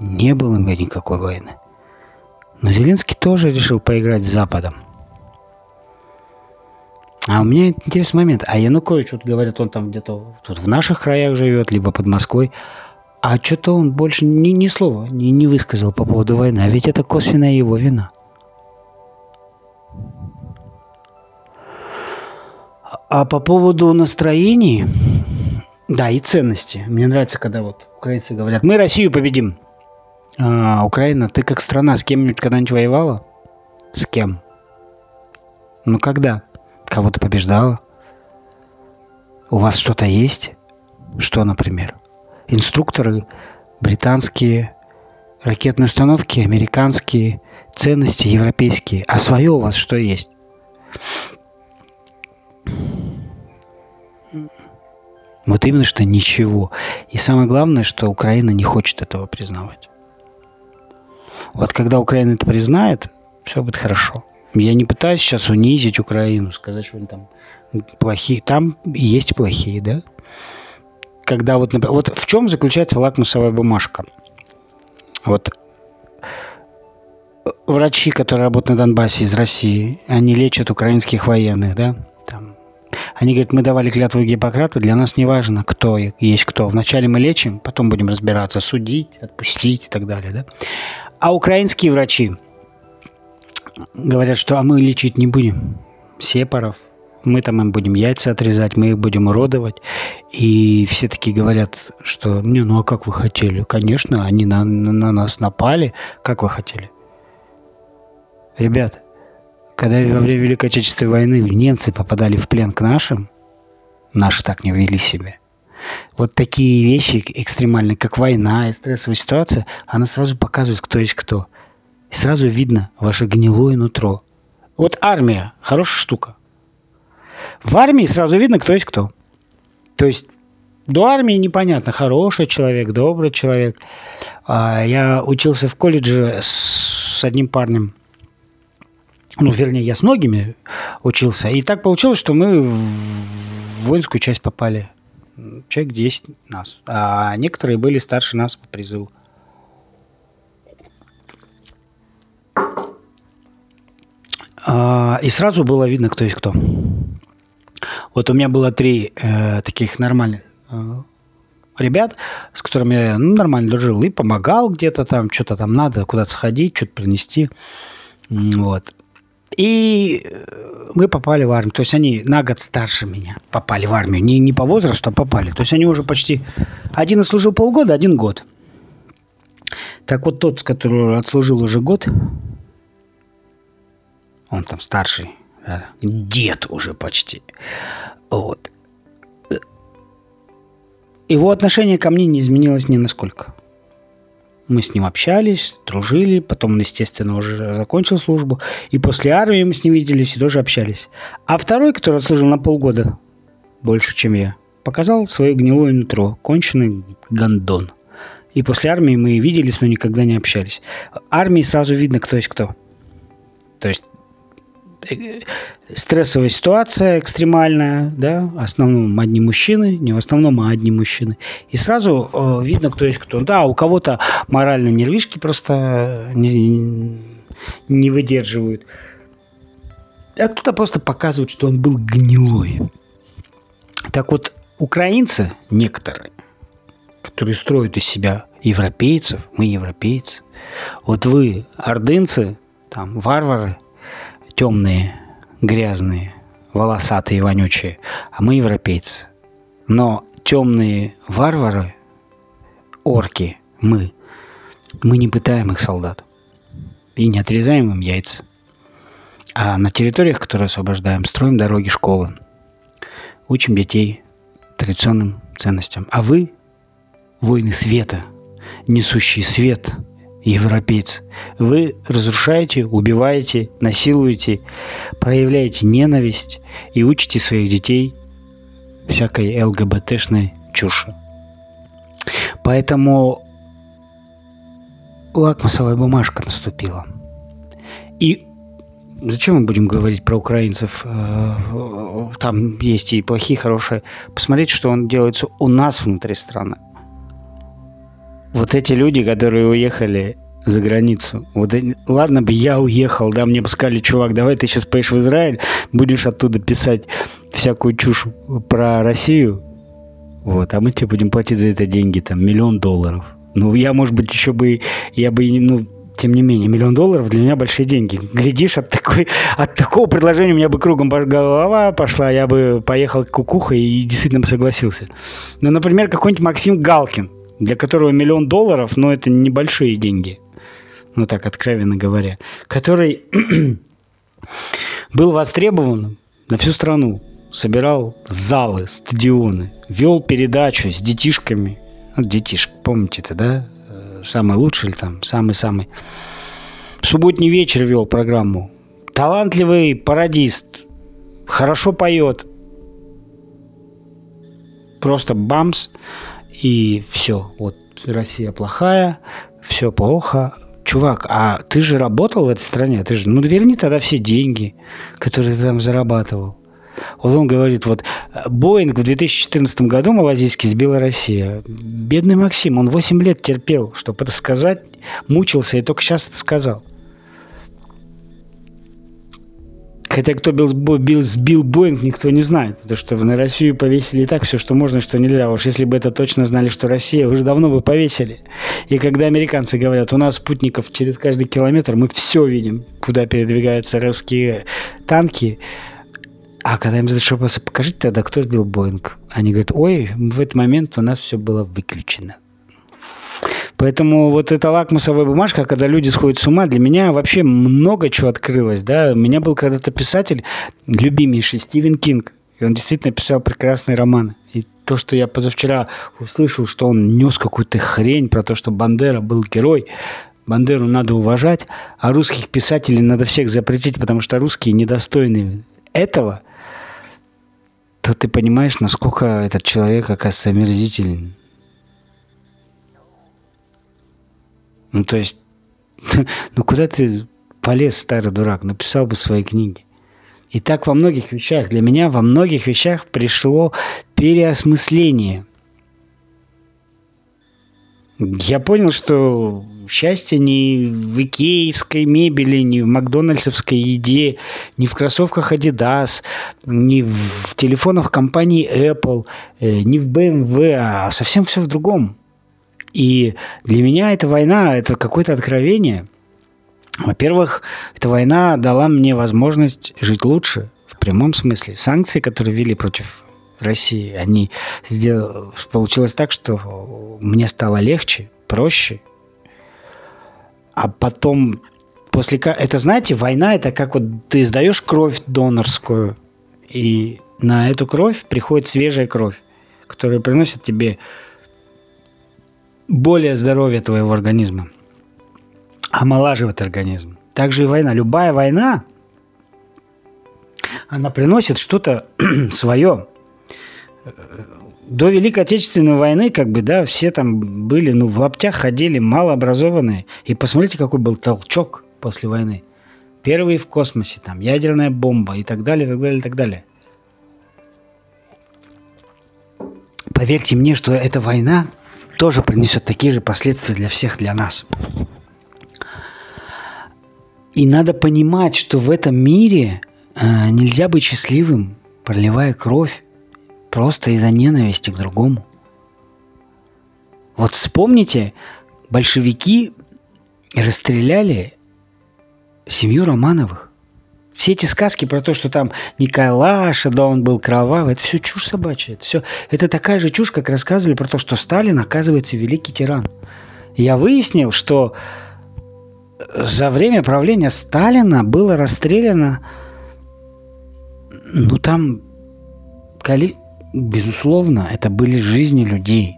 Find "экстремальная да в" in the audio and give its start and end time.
217.18-218.58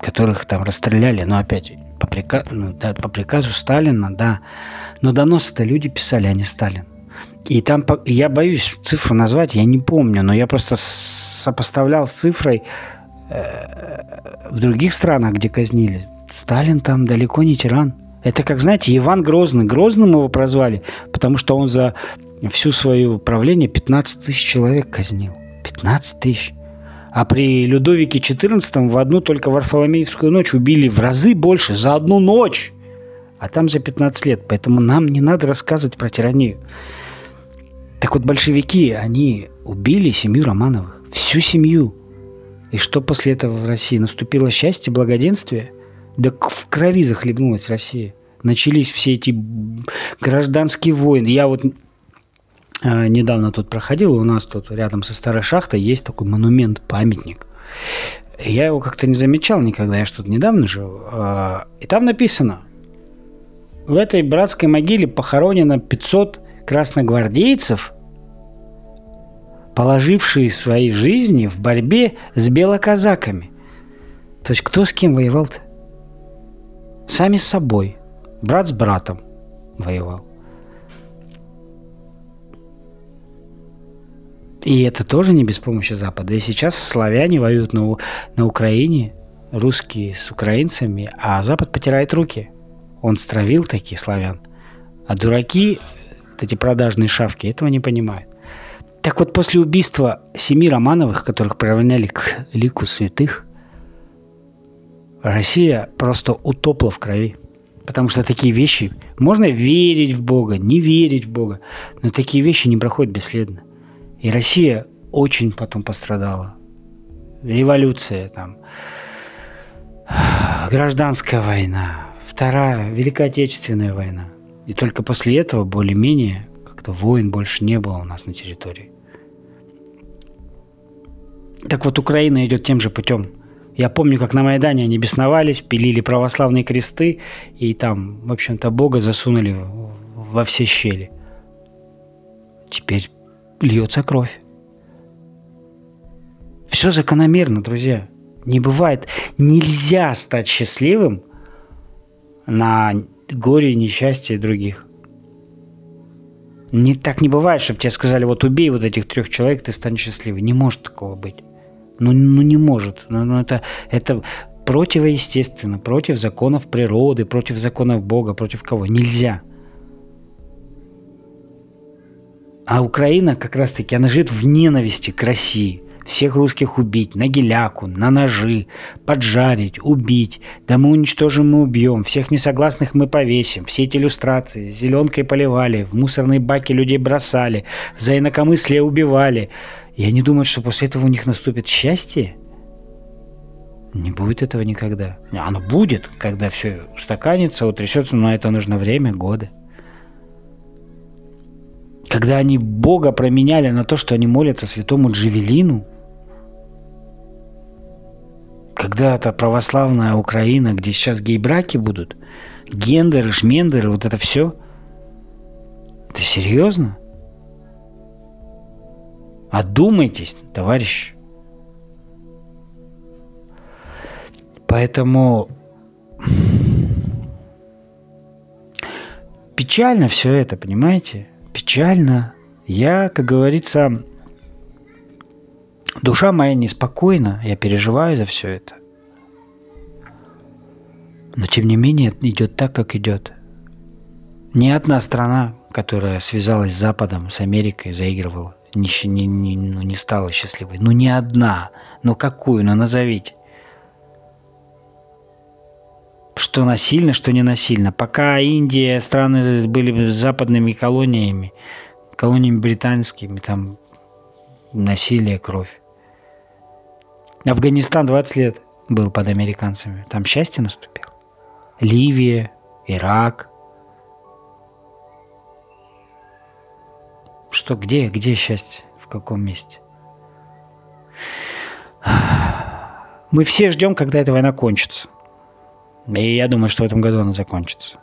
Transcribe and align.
которых 0.00 0.46
там 0.46 0.62
расстреляли, 0.62 1.24
но 1.24 1.38
опять 1.38 1.72
по, 1.98 2.06
приказ, 2.06 2.44
ну, 2.50 2.72
да, 2.72 2.94
по 2.94 3.08
приказу 3.08 3.50
Сталина, 3.50 4.14
да. 4.14 4.40
Но 5.00 5.12
доносы-то 5.12 5.64
люди 5.64 5.88
писали, 5.88 6.26
а 6.26 6.32
не 6.32 6.44
Сталин. 6.44 6.84
И 7.46 7.60
там, 7.60 7.84
я 8.06 8.28
боюсь 8.28 8.76
цифру 8.82 9.14
назвать, 9.14 9.54
я 9.54 9.64
не 9.64 9.78
помню, 9.78 10.22
но 10.22 10.32
я 10.32 10.46
просто 10.46 10.76
сопоставлял 10.78 12.08
с 12.08 12.12
цифрой 12.12 12.62
э, 13.28 14.00
в 14.50 14.60
других 14.60 14.92
странах, 14.92 15.34
где 15.34 15.48
казнили. 15.48 16.06
Сталин 16.30 16.80
там 16.80 17.06
далеко 17.06 17.42
не 17.42 17.56
тиран. 17.56 17.94
Это 18.22 18.42
как, 18.42 18.60
знаете, 18.60 18.96
Иван 18.96 19.22
Грозный. 19.22 19.64
Грозным 19.64 20.10
его 20.10 20.28
прозвали, 20.28 20.82
потому 21.12 21.36
что 21.36 21.56
он 21.56 21.68
за 21.68 21.94
всю 22.50 22.72
свое 22.72 23.18
правление 23.18 23.68
15 23.68 24.24
тысяч 24.24 24.44
человек 24.46 24.88
казнил. 24.90 25.32
15 25.62 26.20
тысяч. 26.20 26.54
А 27.12 27.24
при 27.24 27.66
Людовике 27.66 28.18
XIV 28.18 28.88
в 28.88 28.98
одну 28.98 29.20
только 29.20 29.50
Варфоломеевскую 29.50 30.32
ночь 30.32 30.52
убили 30.52 30.88
в 30.88 30.98
разы 30.98 31.34
больше 31.34 31.74
за 31.74 31.94
одну 31.94 32.18
ночь. 32.18 32.72
А 33.38 33.48
там 33.48 33.68
за 33.68 33.78
15 33.78 34.26
лет. 34.26 34.48
Поэтому 34.48 34.80
нам 34.80 35.06
не 35.06 35.20
надо 35.20 35.46
рассказывать 35.46 35.96
про 35.96 36.08
тиранию. 36.08 36.58
Так 38.04 38.14
вот, 38.14 38.24
большевики, 38.24 38.92
они 38.92 39.48
убили 39.64 40.10
семью 40.10 40.44
Романовых. 40.44 41.00
Всю 41.10 41.40
семью. 41.40 41.94
И 42.70 42.76
что 42.76 43.00
после 43.00 43.32
этого 43.32 43.56
в 43.56 43.66
России? 43.66 43.96
Наступило 43.96 44.50
счастье, 44.50 44.92
благоденствие? 44.92 45.72
Да 46.18 46.30
в 46.30 46.68
крови 46.68 47.02
захлебнулась 47.02 47.70
Россия. 47.70 48.14
Начались 48.42 48.92
все 48.92 49.14
эти 49.14 49.34
гражданские 50.20 50.94
войны. 50.94 51.28
Я 51.28 51.48
вот 51.48 51.62
Э, 52.84 53.06
недавно 53.08 53.50
тут 53.50 53.70
проходил, 53.70 54.14
у 54.14 54.24
нас 54.24 54.44
тут 54.44 54.70
рядом 54.70 55.02
со 55.02 55.14
старой 55.14 55.42
шахтой 55.42 55.80
есть 55.80 56.04
такой 56.04 56.28
монумент, 56.28 56.82
памятник. 56.82 57.46
Я 58.38 58.66
его 58.66 58.80
как-то 58.80 59.06
не 59.06 59.14
замечал 59.14 59.60
никогда, 59.60 59.96
я 59.96 60.04
что-то 60.04 60.30
недавно 60.30 60.66
жил. 60.66 61.00
Э, 61.10 61.60
и 61.80 61.86
там 61.86 62.04
написано, 62.04 62.60
в 63.86 63.96
этой 63.96 64.22
братской 64.22 64.68
могиле 64.68 65.06
похоронено 65.06 65.78
500 65.78 66.40
красногвардейцев, 66.66 67.92
положившие 69.74 70.50
свои 70.50 70.90
жизни 70.90 71.46
в 71.46 71.60
борьбе 71.60 72.14
с 72.34 72.48
белоказаками. 72.48 73.50
То 74.42 74.52
есть 74.52 74.62
кто 74.62 74.84
с 74.84 74.92
кем 74.92 75.14
воевал-то? 75.14 75.58
Сами 77.08 77.36
с 77.36 77.44
собой. 77.44 77.96
Брат 78.42 78.68
с 78.68 78.72
братом 78.72 79.20
воевал. 79.78 80.26
И 84.64 84.82
это 84.82 85.04
тоже 85.04 85.34
не 85.34 85.44
без 85.44 85.58
помощи 85.58 85.92
Запада. 85.92 86.32
И 86.32 86.40
сейчас 86.40 86.74
славяне 86.74 87.38
воюют 87.38 87.74
на, 87.74 87.96
на 88.36 88.46
Украине, 88.46 89.14
русские 89.52 90.14
с 90.14 90.30
украинцами, 90.30 91.08
а 91.18 91.42
Запад 91.42 91.70
потирает 91.70 92.14
руки. 92.14 92.50
Он 93.02 93.16
стравил 93.16 93.64
такие 93.64 93.98
славян. 93.98 94.40
А 95.06 95.14
дураки, 95.14 95.78
вот 96.34 96.42
эти 96.42 96.54
продажные 96.54 97.08
шавки, 97.08 97.46
этого 97.46 97.68
не 97.68 97.80
понимают. 97.80 98.28
Так 99.02 99.18
вот, 99.18 99.32
после 99.32 99.60
убийства 99.60 100.22
семи 100.34 100.68
Романовых, 100.68 101.24
которых 101.24 101.58
приравняли 101.58 102.06
к 102.06 102.46
лику 102.52 102.86
святых, 102.86 103.44
Россия 105.22 105.90
просто 105.96 106.32
утопла 106.32 106.90
в 106.90 106.98
крови. 106.98 107.36
Потому 107.86 108.08
что 108.08 108.22
такие 108.22 108.52
вещи, 108.52 108.92
можно 109.18 109.50
верить 109.50 110.14
в 110.14 110.22
Бога, 110.22 110.56
не 110.56 110.80
верить 110.80 111.26
в 111.26 111.30
Бога, 111.30 111.60
но 112.02 112.08
такие 112.08 112.42
вещи 112.42 112.66
не 112.66 112.78
проходят 112.78 113.12
бесследно. 113.12 113.62
И 114.20 114.30
Россия 114.30 114.86
очень 115.12 115.52
потом 115.52 115.82
пострадала. 115.82 116.54
Революция 117.42 118.30
там, 118.30 118.56
гражданская 120.70 121.42
война, 121.42 122.08
Вторая, 122.24 122.90
Великая 122.90 123.28
Отечественная 123.28 123.92
война. 123.92 124.33
И 124.66 124.72
только 124.72 125.02
после 125.02 125.36
этого 125.38 125.64
более-менее 125.64 126.48
как-то 126.64 126.92
войн 126.92 127.30
больше 127.30 127.64
не 127.64 127.78
было 127.78 127.98
у 127.98 128.04
нас 128.04 128.26
на 128.26 128.32
территории. 128.32 128.90
Так 131.68 131.84
вот, 131.84 131.98
Украина 131.98 132.44
идет 132.46 132.64
тем 132.64 132.80
же 132.80 132.90
путем. 132.90 133.28
Я 133.76 133.88
помню, 133.88 134.18
как 134.18 134.34
на 134.34 134.42
Майдане 134.42 134.84
они 134.84 134.98
бесновались, 134.98 135.60
пилили 135.60 136.00
православные 136.00 136.62
кресты, 136.62 137.20
и 137.56 137.74
там, 137.74 138.20
в 138.20 138.32
общем-то, 138.32 138.70
Бога 138.70 139.00
засунули 139.00 139.56
во 140.14 140.44
все 140.44 140.64
щели. 140.64 141.10
Теперь 142.70 143.10
льется 143.60 144.02
кровь. 144.02 144.40
Все 146.68 146.90
закономерно, 146.90 147.62
друзья. 147.62 148.08
Не 148.46 148.60
бывает. 148.60 149.08
Нельзя 149.38 150.12
стать 150.14 150.46
счастливым 150.46 151.22
на 152.46 152.94
горе 153.30 153.72
и 153.72 153.76
несчастье 153.76 154.38
других. 154.38 154.86
Не, 156.72 156.94
так 156.94 157.20
не 157.20 157.28
бывает, 157.28 157.62
чтобы 157.62 157.78
тебе 157.78 157.90
сказали, 157.90 158.24
вот 158.24 158.42
убей 158.42 158.70
вот 158.70 158.82
этих 158.82 159.06
трех 159.06 159.28
человек, 159.28 159.62
ты 159.62 159.72
станешь 159.72 160.00
счастливым. 160.00 160.44
Не 160.44 160.52
может 160.52 160.82
такого 160.82 161.14
быть. 161.14 161.36
Ну, 162.00 162.12
ну 162.12 162.42
не 162.42 162.56
может. 162.56 163.06
Ну, 163.08 163.24
ну, 163.24 163.40
это, 163.40 163.62
это 163.90 164.22
противоестественно, 164.66 165.78
против 165.78 166.18
законов 166.18 166.66
природы, 166.66 167.24
против 167.24 167.58
законов 167.58 168.02
Бога, 168.02 168.34
против 168.34 168.62
кого. 168.62 168.86
Нельзя. 168.86 169.42
А 172.66 172.82
Украина 172.82 173.36
как 173.36 173.56
раз-таки, 173.56 173.94
она 173.94 174.08
живет 174.08 174.32
в 174.32 174.46
ненависти 174.46 175.10
к 175.10 175.22
России. 175.22 175.82
Всех 176.04 176.34
русских 176.34 176.78
убить, 176.78 177.14
на 177.14 177.28
геляку, 177.28 177.86
на 177.86 178.10
ножи, 178.10 178.66
поджарить, 179.06 179.78
убить. 179.82 180.40
Да 180.66 180.76
мы 180.76 180.90
уничтожим, 180.90 181.50
мы 181.50 181.62
убьем. 181.62 182.04
Всех 182.04 182.30
несогласных 182.30 182.94
мы 182.94 183.06
повесим. 183.06 183.64
Все 183.64 183.84
эти 183.84 183.96
иллюстрации 183.96 184.68
зеленкой 184.68 185.24
поливали, 185.24 185.84
в 185.84 185.94
мусорные 185.94 186.40
баки 186.40 186.72
людей 186.72 186.98
бросали, 186.98 187.64
за 187.96 188.18
инакомыслие 188.18 188.82
убивали. 188.82 189.50
И 189.96 190.04
они 190.04 190.22
думают, 190.22 190.48
что 190.48 190.60
после 190.60 190.88
этого 190.88 191.04
у 191.04 191.08
них 191.08 191.26
наступит 191.26 191.66
счастье? 191.66 192.36
Не 193.94 194.10
будет 194.10 194.42
этого 194.42 194.62
никогда. 194.62 195.18
Оно 195.30 195.60
будет, 195.60 196.08
когда 196.18 196.50
все 196.50 196.82
устаканится, 196.94 197.66
утрясется, 197.66 198.16
но 198.16 198.34
это 198.34 198.50
нужно 198.50 198.76
время, 198.76 199.12
годы. 199.12 199.50
Когда 202.08 202.36
они 202.36 202.58
Бога 202.58 203.12
променяли 203.12 203.70
на 203.70 203.84
то, 203.84 203.96
что 203.96 204.14
они 204.14 204.26
молятся 204.26 204.66
святому 204.66 205.10
Джавелину, 205.10 205.86
когда 208.84 209.14
это 209.14 209.32
православная 209.32 210.14
Украина, 210.14 210.74
где 210.74 210.92
сейчас 210.92 211.22
гей-браки 211.22 211.78
будут, 211.78 212.18
гендеры, 212.70 213.30
шмендеры, 213.30 213.90
вот 213.90 214.04
это 214.04 214.18
все. 214.18 214.56
Это 216.10 216.20
серьезно? 216.20 216.98
Одумайтесь, 219.50 220.36
товарищ. 220.52 221.14
Поэтому 224.66 225.48
печально 229.56 230.08
все 230.08 230.34
это, 230.34 230.58
понимаете? 230.58 231.26
Печально. 231.54 232.34
Я, 232.66 233.08
как 233.08 233.24
говорится, 233.24 234.04
душа 236.02 236.32
моя 236.32 236.54
неспокойна, 236.54 237.40
я 237.44 237.56
переживаю 237.56 238.16
за 238.16 238.24
все 238.24 238.48
это. 238.48 238.74
Но 241.36 241.46
тем 241.46 241.66
не 241.66 241.76
менее 241.76 242.12
идет 242.20 242.56
так, 242.56 242.74
как 242.74 242.94
идет. 242.94 243.32
Ни 244.52 244.70
одна 244.70 245.00
страна, 245.00 245.54
которая 245.72 246.20
связалась 246.20 246.72
с 246.72 246.78
Западом, 246.78 247.30
с 247.30 247.40
Америкой, 247.40 247.92
заигрывала 247.92 248.54
не, 248.76 248.88
не, 249.04 249.26
не, 249.26 249.56
ну, 249.56 249.82
не 249.82 249.94
стала 249.94 250.30
счастливой. 250.30 250.78
Ну, 250.80 250.92
не 250.92 251.08
одна. 251.08 251.70
Ну, 252.02 252.14
какую? 252.14 252.64
Ну, 252.64 252.74
назовите. 252.74 253.34
Что 256.36 256.64
насильно, 256.64 257.12
что 257.12 257.32
не 257.32 257.42
насильно. 257.42 257.92
Пока 257.92 258.38
Индия, 258.40 259.00
страны 259.00 259.66
были 259.68 260.06
западными 260.06 260.72
колониями, 260.72 261.52
колониями 262.16 262.58
британскими, 262.58 263.38
там 263.38 263.78
насилие, 264.72 265.38
кровь. 265.38 265.80
Афганистан 267.46 268.06
20 268.06 268.36
лет 268.36 268.62
был 268.88 269.10
под 269.10 269.28
американцами. 269.28 270.06
Там 270.08 270.24
счастье 270.24 270.62
наступило. 270.62 271.12
Ливия, 271.80 272.52
Ирак– 272.86 273.50
Что, 277.54 277.76
где, 277.76 278.08
где 278.08 278.34
счастье? 278.34 278.84
В 278.98 279.06
каком 279.06 279.40
месте? 279.44 279.78
Мы 283.30 283.44
все 283.44 283.70
ждем, 283.70 283.94
когда 283.94 284.18
эта 284.18 284.32
война 284.32 284.52
кончится. 284.52 285.08
И 286.08 286.34
я 286.34 286.48
думаю, 286.48 286.68
что 286.68 286.82
в 286.82 286.86
этом 286.86 287.00
году 287.00 287.20
она 287.20 287.32
закончится. 287.32 287.98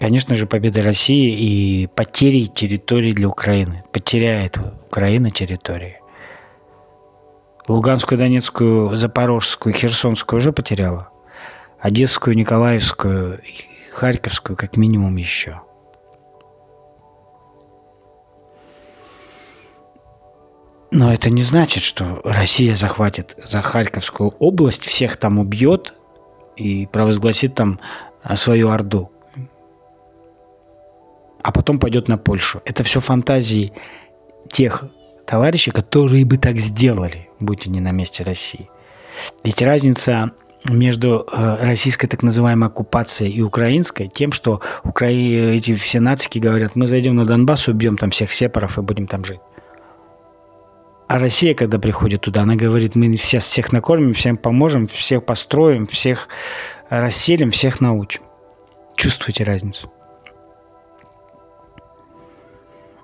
Конечно 0.00 0.34
же, 0.34 0.46
победа 0.46 0.80
России 0.80 1.82
и 1.82 1.86
потери 1.88 2.46
территории 2.46 3.12
для 3.12 3.28
Украины. 3.28 3.84
Потеряет 3.92 4.56
Украина 4.56 5.28
территории. 5.28 6.00
Луганскую, 7.68 8.18
Донецкую, 8.18 8.96
Запорожскую, 8.96 9.74
Херсонскую 9.74 10.38
уже 10.38 10.52
потеряла. 10.52 11.08
Одесскую, 11.78 12.36
Николаевскую, 12.36 13.40
Харьковскую 13.92 14.56
как 14.56 14.76
минимум 14.76 15.16
еще– 15.16 15.60
Но 20.94 21.12
это 21.12 21.28
не 21.28 21.42
значит, 21.42 21.82
что 21.82 22.20
Россия 22.22 22.76
захватит 22.76 23.34
за 23.36 23.60
Харьковскую 23.60 24.30
область, 24.38 24.84
всех 24.84 25.16
там 25.16 25.40
убьет 25.40 25.92
и 26.54 26.86
провозгласит 26.86 27.56
там 27.56 27.80
а, 28.22 28.36
свою 28.36 28.70
орду. 28.70 29.10
А 31.42 31.50
потом 31.50 31.80
пойдет 31.80 32.06
на 32.06 32.16
Польшу. 32.16 32.62
Это 32.64 32.84
все 32.84 33.00
фантазии 33.00 33.72
тех 34.52 34.84
товарищей, 35.26 35.70
которые 35.70 36.24
бы 36.24 36.36
так 36.38 36.58
сделали, 36.58 37.28
будь 37.40 37.66
они 37.66 37.80
на 37.80 37.92
месте 37.92 38.24
России. 38.24 38.68
Ведь 39.44 39.62
разница 39.62 40.32
между 40.68 41.26
э, 41.30 41.56
российской 41.64 42.06
так 42.06 42.22
называемой 42.22 42.68
оккупацией 42.68 43.32
и 43.32 43.42
украинской 43.42 44.06
тем, 44.08 44.32
что 44.32 44.60
Укра... 44.82 45.08
эти 45.08 45.74
все 45.74 46.00
нацики 46.00 46.38
говорят, 46.38 46.74
мы 46.74 46.86
зайдем 46.86 47.16
на 47.16 47.24
Донбасс, 47.24 47.68
убьем 47.68 47.96
там 47.96 48.10
всех 48.10 48.32
сепаров 48.32 48.78
и 48.78 48.82
будем 48.82 49.06
там 49.06 49.24
жить. 49.24 49.40
А 51.06 51.18
Россия, 51.18 51.54
когда 51.54 51.78
приходит 51.78 52.22
туда, 52.22 52.42
она 52.42 52.56
говорит, 52.56 52.96
мы 52.96 53.14
всех, 53.16 53.42
всех 53.42 53.72
накормим, 53.72 54.14
всем 54.14 54.38
поможем, 54.38 54.86
всех 54.86 55.24
построим, 55.24 55.86
всех 55.86 56.28
расселим, 56.88 57.50
всех 57.50 57.80
научим. 57.80 58.22
Чувствуете 58.96 59.44
разницу? 59.44 59.92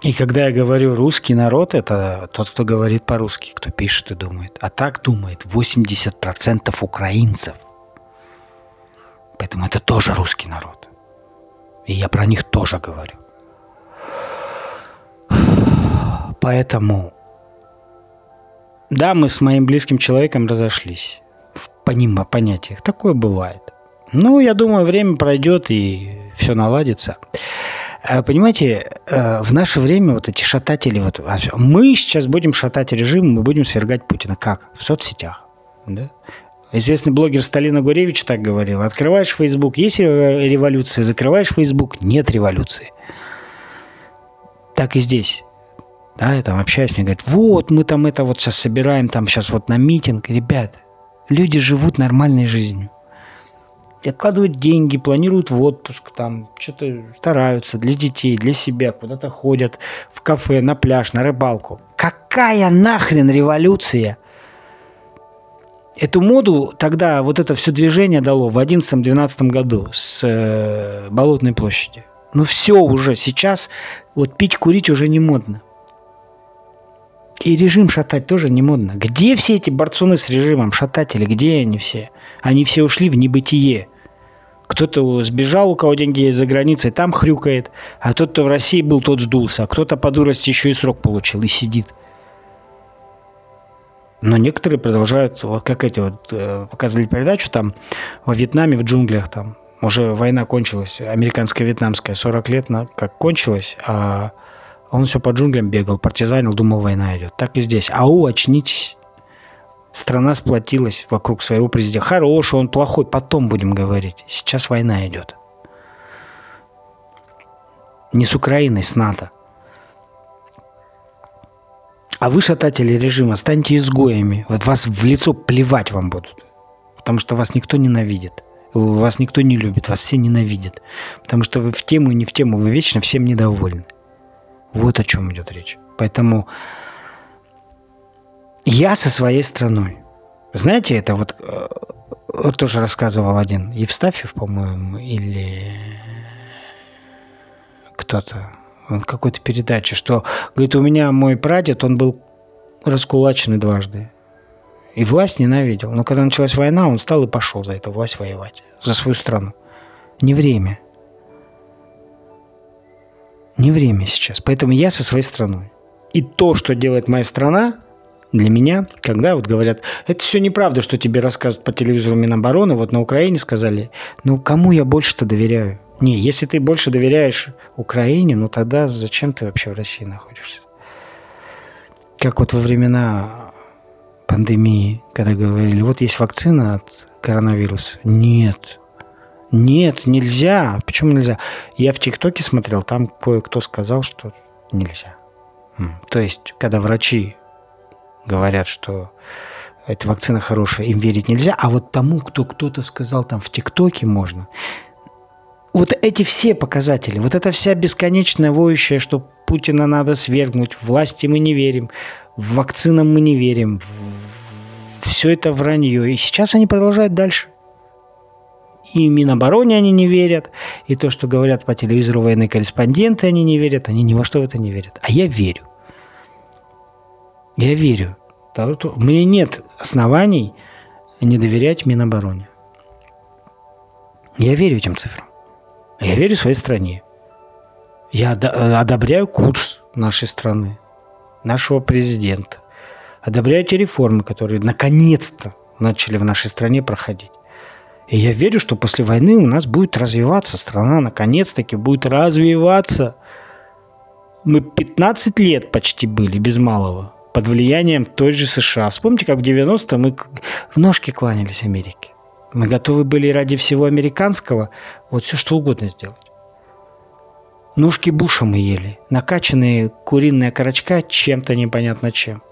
И 0.02 0.12
когда 0.14 0.46
я 0.46 0.52
говорю 0.52 0.94
русский 0.94 1.34
народ, 1.34 1.74
это 1.74 2.28
тот, 2.32 2.50
кто 2.50 2.64
говорит 2.64 3.04
по-русски, 3.04 3.52
кто 3.54 3.70
пишет 3.70 4.10
и 4.10 4.14
думает. 4.14 4.56
А 4.60 4.70
так 4.70 5.02
думает 5.02 5.44
80% 5.44 6.74
украинцев. 6.80 7.56
Поэтому 9.38 9.66
это 9.66 9.78
тоже 9.78 10.14
русский 10.14 10.48
народ. 10.48 10.88
И 11.86 11.92
я 11.92 12.08
про 12.08 12.24
них 12.24 12.44
тоже 12.44 12.78
говорю. 12.78 13.14
Поэтому 16.40 17.12
да, 18.90 19.14
мы 19.14 19.28
с 19.28 19.40
моим 19.40 19.66
близким 19.66 19.98
человеком 19.98 20.48
разошлись 20.48 21.20
в 21.54 21.70
понимо 21.84 22.24
понятиях. 22.24 22.82
Такое 22.82 23.14
бывает. 23.14 23.62
Ну, 24.12 24.40
я 24.40 24.54
думаю, 24.54 24.84
время 24.84 25.16
пройдет 25.16 25.70
и 25.70 26.18
все 26.34 26.54
наладится. 26.54 27.18
А, 28.02 28.22
понимаете, 28.22 28.90
э, 29.06 29.42
в 29.42 29.52
наше 29.52 29.80
время 29.80 30.14
вот 30.14 30.28
эти 30.28 30.42
шататели, 30.42 30.98
вот, 31.00 31.20
а, 31.20 31.36
мы 31.56 31.94
сейчас 31.94 32.26
будем 32.26 32.52
шатать 32.52 32.92
режим, 32.92 33.34
мы 33.34 33.42
будем 33.42 33.64
свергать 33.64 34.08
Путина. 34.08 34.36
Как? 34.36 34.70
В 34.74 34.82
соцсетях. 34.82 35.46
Да? 35.86 36.10
Известный 36.72 37.12
блогер 37.12 37.42
Сталина 37.42 37.82
Гуревич 37.82 38.24
так 38.24 38.40
говорил. 38.40 38.80
Открываешь 38.80 39.34
Facebook, 39.34 39.76
есть 39.76 39.98
революция, 39.98 41.04
закрываешь 41.04 41.48
Facebook, 41.48 42.00
нет 42.00 42.30
революции. 42.30 42.92
Так 44.76 44.96
и 44.96 45.00
здесь. 45.00 45.42
Да, 46.16 46.34
я 46.34 46.42
там 46.42 46.60
общаюсь, 46.60 46.92
мне 46.96 47.04
говорят, 47.04 47.26
вот 47.26 47.70
мы 47.70 47.84
там 47.84 48.06
это 48.06 48.24
вот 48.24 48.40
сейчас 48.40 48.56
собираем, 48.56 49.08
там 49.08 49.26
сейчас 49.26 49.50
вот 49.50 49.68
на 49.68 49.78
митинг. 49.78 50.28
Ребят, 50.28 50.78
люди 51.28 51.58
живут 51.58 51.98
нормальной 51.98 52.44
жизнью. 52.44 52.90
Откладывают 54.08 54.56
деньги, 54.56 54.96
планируют 54.96 55.50
в 55.50 55.60
отпуск, 55.62 56.10
там 56.14 56.48
что-то 56.58 57.02
стараются 57.14 57.78
для 57.78 57.94
детей, 57.94 58.36
для 58.36 58.52
себя, 58.52 58.92
куда-то 58.92 59.28
ходят 59.28 59.78
в 60.12 60.22
кафе, 60.22 60.60
на 60.60 60.74
пляж, 60.74 61.12
на 61.12 61.22
рыбалку. 61.22 61.80
Какая 61.96 62.70
нахрен 62.70 63.30
революция? 63.30 64.16
Эту 65.98 66.22
моду 66.22 66.72
тогда 66.78 67.22
вот 67.22 67.38
это 67.38 67.54
все 67.54 67.72
движение 67.72 68.22
дало 68.22 68.48
в 68.48 68.56
11-12 68.56 69.48
году 69.48 69.88
с 69.92 70.26
э, 70.26 71.08
Болотной 71.10 71.52
площади. 71.52 72.04
Ну 72.32 72.44
все 72.44 72.74
уже 72.74 73.14
сейчас, 73.16 73.68
вот 74.14 74.38
пить, 74.38 74.56
курить 74.56 74.88
уже 74.88 75.08
не 75.08 75.18
модно. 75.18 75.62
И 77.42 77.56
режим 77.56 77.88
шатать 77.88 78.26
тоже 78.26 78.50
не 78.50 78.60
модно. 78.60 78.92
Где 78.94 79.34
все 79.34 79.56
эти 79.56 79.70
борцуны 79.70 80.18
с 80.18 80.28
режимом, 80.28 80.72
шататели, 80.72 81.24
где 81.24 81.60
они 81.60 81.78
все? 81.78 82.10
Они 82.42 82.64
все 82.64 82.82
ушли 82.82 83.08
в 83.08 83.16
небытие. 83.16 83.88
Кто-то 84.66 85.22
сбежал, 85.22 85.70
у 85.70 85.74
кого 85.74 85.94
деньги 85.94 86.20
есть 86.20 86.36
за 86.36 86.46
границей, 86.46 86.90
там 86.90 87.12
хрюкает, 87.12 87.70
а 87.98 88.12
тот, 88.12 88.32
кто 88.32 88.44
в 88.44 88.46
России 88.46 88.82
был, 88.82 89.00
тот 89.00 89.20
сдулся, 89.20 89.64
а 89.64 89.66
кто-то 89.66 89.96
по 89.96 90.10
дурости 90.10 90.50
еще 90.50 90.70
и 90.70 90.74
срок 90.74 91.02
получил 91.02 91.42
и 91.42 91.48
сидит. 91.48 91.86
Но 94.20 94.36
некоторые 94.36 94.78
продолжают, 94.78 95.42
вот 95.42 95.64
как 95.64 95.82
эти 95.82 95.98
вот 95.98 96.28
э, 96.30 96.66
показывали 96.70 97.06
передачу 97.06 97.50
там 97.50 97.74
во 98.26 98.34
Вьетнаме, 98.34 98.76
в 98.76 98.84
джунглях 98.84 99.28
там, 99.28 99.56
уже 99.80 100.12
война 100.12 100.44
кончилась, 100.44 101.00
американско-вьетнамская, 101.00 102.14
40 102.14 102.48
лет 102.50 102.68
на, 102.68 102.86
как 102.86 103.16
кончилась, 103.16 103.76
а 103.84 104.32
он 104.90 105.04
все 105.04 105.20
по 105.20 105.30
джунглям 105.30 105.70
бегал, 105.70 105.98
партизанил, 105.98 106.52
думал, 106.52 106.80
война 106.80 107.16
идет. 107.16 107.36
Так 107.36 107.56
и 107.56 107.60
здесь. 107.60 107.90
Ау, 107.92 108.26
очнитесь. 108.26 108.96
Страна 109.92 110.34
сплотилась 110.34 111.06
вокруг 111.10 111.42
своего 111.42 111.68
президента. 111.68 112.06
Хороший, 112.06 112.58
он 112.58 112.68
плохой, 112.68 113.06
потом 113.06 113.48
будем 113.48 113.72
говорить. 113.72 114.24
Сейчас 114.26 114.70
война 114.70 115.06
идет. 115.06 115.36
Не 118.12 118.24
с 118.24 118.34
Украиной, 118.34 118.82
с 118.82 118.96
НАТО. 118.96 119.30
А 122.18 122.28
вы, 122.28 122.42
шататели 122.42 122.94
режима, 122.94 123.36
станьте 123.36 123.76
изгоями. 123.76 124.44
Вот 124.48 124.66
вас 124.66 124.86
в 124.86 125.04
лицо 125.04 125.32
плевать 125.32 125.92
вам 125.92 126.10
будут. 126.10 126.44
Потому 126.96 127.18
что 127.18 127.36
вас 127.36 127.54
никто 127.54 127.76
ненавидит. 127.76 128.44
Вас 128.74 129.18
никто 129.18 129.40
не 129.40 129.56
любит, 129.56 129.88
вас 129.88 130.00
все 130.00 130.16
ненавидят. 130.16 130.82
Потому 131.22 131.44
что 131.44 131.60
вы 131.60 131.72
в 131.72 131.82
тему 131.82 132.10
и 132.10 132.14
не 132.14 132.24
в 132.24 132.32
тему, 132.32 132.58
вы 132.58 132.70
вечно 132.70 133.00
всем 133.00 133.24
недовольны. 133.24 133.84
Вот 134.72 135.00
о 135.00 135.04
чем 135.04 135.32
идет 135.32 135.52
речь. 135.52 135.78
Поэтому 135.98 136.46
я 138.64 138.96
со 138.96 139.10
своей 139.10 139.42
страной. 139.42 139.98
Знаете, 140.52 140.96
это 140.96 141.14
вот, 141.14 141.36
э, 141.40 141.68
тоже 142.56 142.80
рассказывал 142.80 143.36
один 143.36 143.70
Евстафьев, 143.72 144.34
по-моему, 144.34 144.98
или 144.98 145.72
кто-то 147.96 148.52
в 148.88 149.04
какой-то 149.04 149.40
передаче, 149.40 149.94
что, 149.94 150.24
говорит, 150.54 150.74
у 150.74 150.80
меня 150.80 151.12
мой 151.12 151.36
прадед, 151.36 151.84
он 151.84 151.96
был 151.96 152.20
раскулаченный 152.84 153.58
дважды. 153.58 154.10
И 154.94 155.04
власть 155.04 155.38
ненавидел. 155.38 155.92
Но 155.92 156.02
когда 156.02 156.24
началась 156.24 156.56
война, 156.56 156.88
он 156.88 156.98
встал 156.98 157.22
и 157.22 157.28
пошел 157.28 157.62
за 157.62 157.74
эту 157.74 157.92
власть 157.92 158.18
воевать, 158.18 158.64
за 158.82 158.94
свою 158.94 159.14
страну. 159.14 159.52
Не 160.20 160.34
время. 160.34 160.80
Не 163.60 163.72
время 163.72 164.06
сейчас. 164.06 164.40
Поэтому 164.40 164.72
я 164.72 164.90
со 164.90 165.04
своей 165.04 165.22
страной. 165.22 165.70
И 166.14 166.22
то, 166.22 166.54
что 166.54 166.74
делает 166.74 167.08
моя 167.08 167.24
страна, 167.24 167.74
для 168.32 168.48
меня, 168.48 168.86
когда 169.02 169.34
вот 169.34 169.46
говорят, 169.46 169.82
это 170.06 170.24
все 170.24 170.40
неправда, 170.40 170.80
что 170.80 170.96
тебе 170.96 171.20
рассказывают 171.20 171.64
по 171.64 171.72
телевизору 171.72 172.16
Минобороны, 172.16 172.74
вот 172.74 172.90
на 172.90 173.00
Украине 173.00 173.38
сказали, 173.38 173.90
ну 174.24 174.38
кому 174.38 174.72
я 174.72 174.86
больше-то 174.86 175.26
доверяю? 175.26 175.78
Не, 176.00 176.18
если 176.18 176.46
ты 176.46 176.58
больше 176.58 176.90
доверяешь 176.90 177.48
Украине, 177.76 178.34
ну 178.34 178.48
тогда 178.48 178.88
зачем 178.88 179.34
ты 179.34 179.44
вообще 179.44 179.70
в 179.70 179.76
России 179.76 180.04
находишься? 180.04 180.60
Как 182.18 182.40
вот 182.40 182.54
во 182.54 182.60
времена 182.60 183.52
пандемии, 184.26 185.02
когда 185.12 185.34
говорили, 185.34 185.82
вот 185.82 186.00
есть 186.00 186.18
вакцина 186.18 186.76
от 186.76 186.84
коронавируса. 187.20 187.98
Нет, 188.04 188.80
нет, 189.52 190.06
нельзя. 190.06 190.78
Почему 190.86 191.12
нельзя? 191.12 191.38
Я 191.76 191.92
в 191.92 191.98
ТикТоке 191.98 192.42
смотрел, 192.42 192.82
там 192.82 193.06
кое-кто 193.08 193.60
сказал, 193.60 194.02
что 194.02 194.32
нельзя. 194.72 195.16
То 196.10 196.18
есть, 196.18 196.54
когда 196.58 196.80
врачи 196.80 197.36
говорят, 198.26 198.66
что 198.66 199.10
эта 199.86 200.06
вакцина 200.06 200.40
хорошая, 200.40 200.86
им 200.86 200.98
верить 200.98 201.28
нельзя, 201.28 201.54
а 201.56 201.70
вот 201.70 201.90
тому, 201.90 202.20
кто 202.20 202.44
кто-то 202.44 202.82
сказал 202.82 203.24
там 203.24 203.40
в 203.40 203.50
ТикТоке 203.50 204.06
можно. 204.06 204.46
Вот 205.72 205.92
эти 206.02 206.22
все 206.22 206.54
показатели, 206.54 207.18
вот 207.18 207.34
эта 207.34 207.50
вся 207.50 207.74
бесконечная 207.74 208.52
воющая, 208.52 208.98
что 208.98 209.20
Путина 209.46 209.86
надо 209.86 210.16
свергнуть, 210.16 210.76
власти 210.82 211.26
мы 211.26 211.38
не 211.38 211.54
верим, 211.54 211.90
в 212.36 212.54
вакцинам 212.56 213.12
мы 213.14 213.20
не 213.20 213.36
верим, 213.36 213.80
все 215.00 215.30
это 215.30 215.52
вранье. 215.52 216.12
И 216.12 216.16
сейчас 216.16 216.54
они 216.54 216.66
продолжают 216.66 217.14
дальше 217.14 217.48
и 218.92 219.08
Минобороне 219.08 219.76
они 219.76 219.92
не 219.92 220.06
верят, 220.06 220.50
и 220.86 220.96
то, 220.96 221.10
что 221.10 221.26
говорят 221.26 221.64
по 221.64 221.74
телевизору 221.74 222.22
военные 222.22 222.48
корреспонденты, 222.48 223.26
они 223.26 223.44
не 223.44 223.58
верят, 223.58 223.88
они 223.88 224.02
ни 224.02 224.14
во 224.14 224.24
что 224.24 224.40
в 224.40 224.42
это 224.42 224.58
не 224.58 224.70
верят. 224.70 224.98
А 225.02 225.10
я 225.10 225.26
верю. 225.26 225.62
Я 227.56 227.74
верю. 227.74 228.16
Меня 228.96 229.24
нет 229.24 229.64
оснований 229.78 230.54
не 231.20 231.38
доверять 231.38 231.86
Минобороне. 231.86 232.48
Я 234.38 234.54
верю 234.54 234.78
этим 234.78 234.96
цифрам. 234.96 235.26
Я 236.00 236.14
верю 236.14 236.36
своей 236.36 236.56
стране. 236.56 237.02
Я 238.10 238.32
одобряю 238.32 239.26
курс 239.26 239.82
нашей 239.94 240.26
страны, 240.26 240.78
нашего 241.44 241.80
президента. 241.80 242.58
Одобряю 243.22 243.64
те 243.64 243.76
реформы, 243.76 244.24
которые 244.24 244.60
наконец-то 244.60 245.54
начали 245.78 246.16
в 246.16 246.24
нашей 246.24 246.48
стране 246.48 246.82
проходить. 246.82 247.30
И 248.10 248.18
я 248.18 248.32
верю, 248.32 248.58
что 248.58 248.74
после 248.74 249.04
войны 249.04 249.36
у 249.36 249.46
нас 249.46 249.66
будет 249.66 249.96
развиваться 249.96 250.58
страна, 250.58 251.00
наконец-таки 251.00 251.76
будет 251.76 252.06
развиваться. 252.06 253.14
Мы 254.44 254.60
15 254.60 255.38
лет 255.38 255.70
почти 255.70 256.08
были 256.08 256.38
без 256.38 256.58
малого 256.58 257.14
под 257.32 257.46
влиянием 257.46 258.04
той 258.04 258.32
же 258.32 258.46
США. 258.46 258.90
Вспомните, 258.90 259.26
как 259.26 259.38
в 259.38 259.42
90 259.42 259.96
мы 259.98 260.16
в 260.70 260.76
ножки 260.76 261.12
кланялись 261.12 261.62
Америке. 261.62 262.10
Мы 262.52 262.66
готовы 262.66 263.04
были 263.04 263.28
ради 263.28 263.54
всего 263.54 263.84
американского 263.84 264.70
вот 265.10 265.22
все 265.22 265.36
что 265.36 265.56
угодно 265.56 265.88
сделать. 265.88 266.32
Ножки 267.76 268.10
Буша 268.10 268.44
мы 268.44 268.58
ели, 268.58 268.98
накачанные 269.10 269.88
куриные 269.88 270.50
корочка 270.50 271.02
чем-то 271.02 271.54
непонятно 271.54 272.10
чем. 272.10 272.42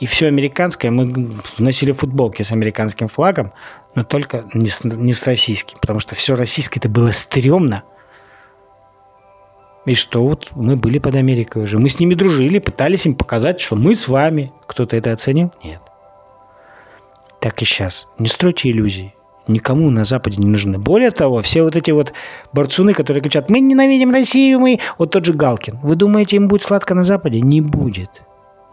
И 0.00 0.06
все 0.06 0.26
американское 0.26 0.90
мы 0.90 1.30
носили 1.58 1.92
футболки 1.92 2.42
с 2.42 2.50
американским 2.50 3.06
флагом, 3.08 3.52
но 3.96 4.04
только 4.04 4.44
не 4.52 4.68
с, 4.68 4.84
не 4.84 5.14
с 5.14 5.26
российским, 5.26 5.78
потому 5.80 5.98
что 5.98 6.14
все 6.14 6.36
российское 6.36 6.78
это 6.78 6.88
было 6.88 7.10
стрёмно. 7.10 7.82
И 9.86 9.94
что 9.94 10.22
вот 10.22 10.50
мы 10.54 10.76
были 10.76 10.98
под 10.98 11.16
Америкой 11.16 11.62
уже. 11.62 11.78
Мы 11.78 11.88
с 11.88 11.98
ними 11.98 12.14
дружили, 12.14 12.58
пытались 12.58 13.06
им 13.06 13.14
показать, 13.14 13.60
что 13.60 13.74
мы 13.74 13.94
с 13.94 14.06
вами. 14.06 14.52
Кто-то 14.66 14.96
это 14.96 15.12
оценил? 15.12 15.50
Нет. 15.64 15.80
Так 17.40 17.62
и 17.62 17.64
сейчас. 17.64 18.06
Не 18.18 18.28
стройте 18.28 18.68
иллюзий. 18.68 19.14
Никому 19.48 19.90
на 19.90 20.04
Западе 20.04 20.38
не 20.38 20.46
нужны. 20.46 20.78
Более 20.78 21.12
того, 21.12 21.40
все 21.40 21.62
вот 21.62 21.76
эти 21.76 21.92
вот 21.92 22.12
борцуны, 22.52 22.92
которые 22.92 23.22
кричат, 23.22 23.48
мы 23.48 23.60
ненавидим 23.60 24.12
Россию, 24.12 24.58
мы... 24.58 24.80
Вот 24.98 25.12
тот 25.12 25.24
же 25.24 25.32
Галкин. 25.32 25.78
Вы 25.82 25.94
думаете, 25.94 26.36
им 26.36 26.48
будет 26.48 26.64
сладко 26.64 26.94
на 26.94 27.04
Западе? 27.04 27.40
Не 27.40 27.60
будет 27.60 28.10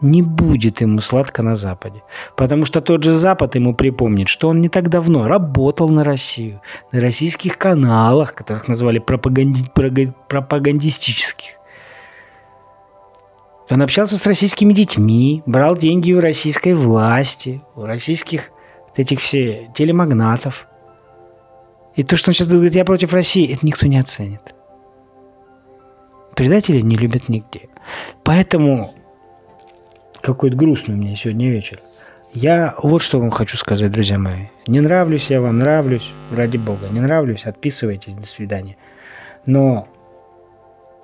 не 0.04 0.22
будет 0.22 0.80
ему 0.80 1.00
сладко 1.00 1.42
на 1.42 1.56
Западе. 1.56 2.02
Потому 2.36 2.64
что 2.64 2.80
тот 2.80 3.02
же 3.02 3.14
Запад 3.14 3.54
ему 3.54 3.74
припомнит, 3.74 4.28
что 4.28 4.48
он 4.48 4.60
не 4.60 4.68
так 4.68 4.88
давно 4.88 5.26
работал 5.26 5.88
на 5.88 6.04
Россию, 6.04 6.60
на 6.92 7.00
российских 7.00 7.58
каналах, 7.58 8.34
которых 8.34 8.68
назвали 8.68 8.98
пропаганди... 8.98 9.66
пропагандистических. 10.28 11.58
Он 13.70 13.80
общался 13.80 14.18
с 14.18 14.26
российскими 14.26 14.72
детьми, 14.72 15.42
брал 15.46 15.76
деньги 15.76 16.12
у 16.12 16.20
российской 16.20 16.74
власти, 16.74 17.62
у 17.74 17.82
российских 17.82 18.50
вот 18.86 18.98
этих 18.98 19.20
все 19.20 19.70
телемагнатов. 19.74 20.68
И 21.96 22.02
то, 22.02 22.16
что 22.16 22.30
он 22.30 22.34
сейчас 22.34 22.48
говорит, 22.48 22.74
я 22.74 22.84
против 22.84 23.14
России, 23.14 23.52
это 23.52 23.64
никто 23.64 23.86
не 23.86 23.98
оценит. 23.98 24.54
Предатели 26.36 26.80
не 26.80 26.96
любят 26.96 27.28
нигде. 27.28 27.68
Поэтому 28.22 28.92
какой-то 30.24 30.56
грустный 30.56 30.96
меня 30.96 31.14
сегодня 31.14 31.50
вечер. 31.50 31.80
Я 32.32 32.74
вот 32.82 33.02
что 33.02 33.20
вам 33.20 33.30
хочу 33.30 33.56
сказать, 33.56 33.92
друзья 33.92 34.18
мои. 34.18 34.46
Не 34.66 34.80
нравлюсь 34.80 35.30
я 35.30 35.40
вам, 35.40 35.58
нравлюсь, 35.58 36.10
ради 36.34 36.56
бога. 36.56 36.88
Не 36.90 37.00
нравлюсь, 37.00 37.44
отписывайтесь, 37.44 38.16
до 38.16 38.26
свидания. 38.26 38.76
Но 39.46 39.86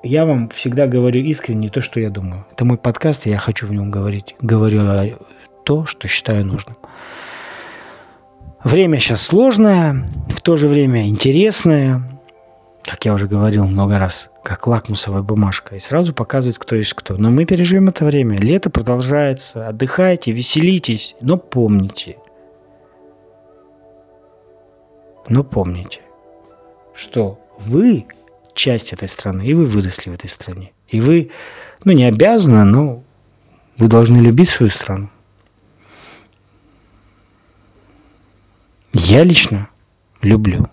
я 0.02 0.24
вам 0.24 0.48
всегда 0.48 0.86
говорю 0.86 1.20
искренне 1.20 1.68
то, 1.68 1.80
что 1.80 2.00
я 2.00 2.10
думаю. 2.10 2.46
Это 2.52 2.64
мой 2.64 2.78
подкаст, 2.78 3.26
и 3.26 3.30
я 3.30 3.38
хочу 3.38 3.66
в 3.66 3.72
нем 3.72 3.90
говорить. 3.90 4.34
Говорю 4.40 5.18
то, 5.64 5.84
что 5.86 6.08
считаю 6.08 6.44
нужным. 6.46 6.76
Время 8.64 8.98
сейчас 8.98 9.22
сложное, 9.22 10.08
в 10.28 10.40
то 10.40 10.56
же 10.56 10.66
время 10.66 11.08
интересное, 11.08 12.02
как 12.84 13.04
я 13.04 13.14
уже 13.14 13.28
говорил 13.28 13.66
много 13.66 13.98
раз, 13.98 14.30
как 14.42 14.66
лакмусовая 14.66 15.22
бумажка, 15.22 15.76
и 15.76 15.78
сразу 15.78 16.14
показывает, 16.14 16.58
кто 16.58 16.76
есть 16.76 16.94
кто. 16.94 17.16
Но 17.16 17.30
мы 17.30 17.44
переживем 17.44 17.88
это 17.88 18.04
время. 18.04 18.38
Лето 18.38 18.70
продолжается, 18.70 19.68
отдыхайте, 19.68 20.32
веселитесь, 20.32 21.14
но 21.20 21.36
помните, 21.36 22.16
но 25.28 25.44
помните, 25.44 26.00
что 26.94 27.38
вы 27.58 28.06
часть 28.54 28.92
этой 28.92 29.08
страны, 29.08 29.46
и 29.46 29.54
вы 29.54 29.64
выросли 29.64 30.10
в 30.10 30.14
этой 30.14 30.28
стране. 30.28 30.72
И 30.88 31.00
вы, 31.00 31.30
ну, 31.84 31.92
не 31.92 32.04
обязаны, 32.04 32.64
но 32.64 33.02
вы 33.78 33.88
должны 33.88 34.18
любить 34.18 34.48
свою 34.48 34.70
страну. 34.70 35.08
Я 38.92 39.22
лично 39.22 39.68
люблю. 40.20 40.66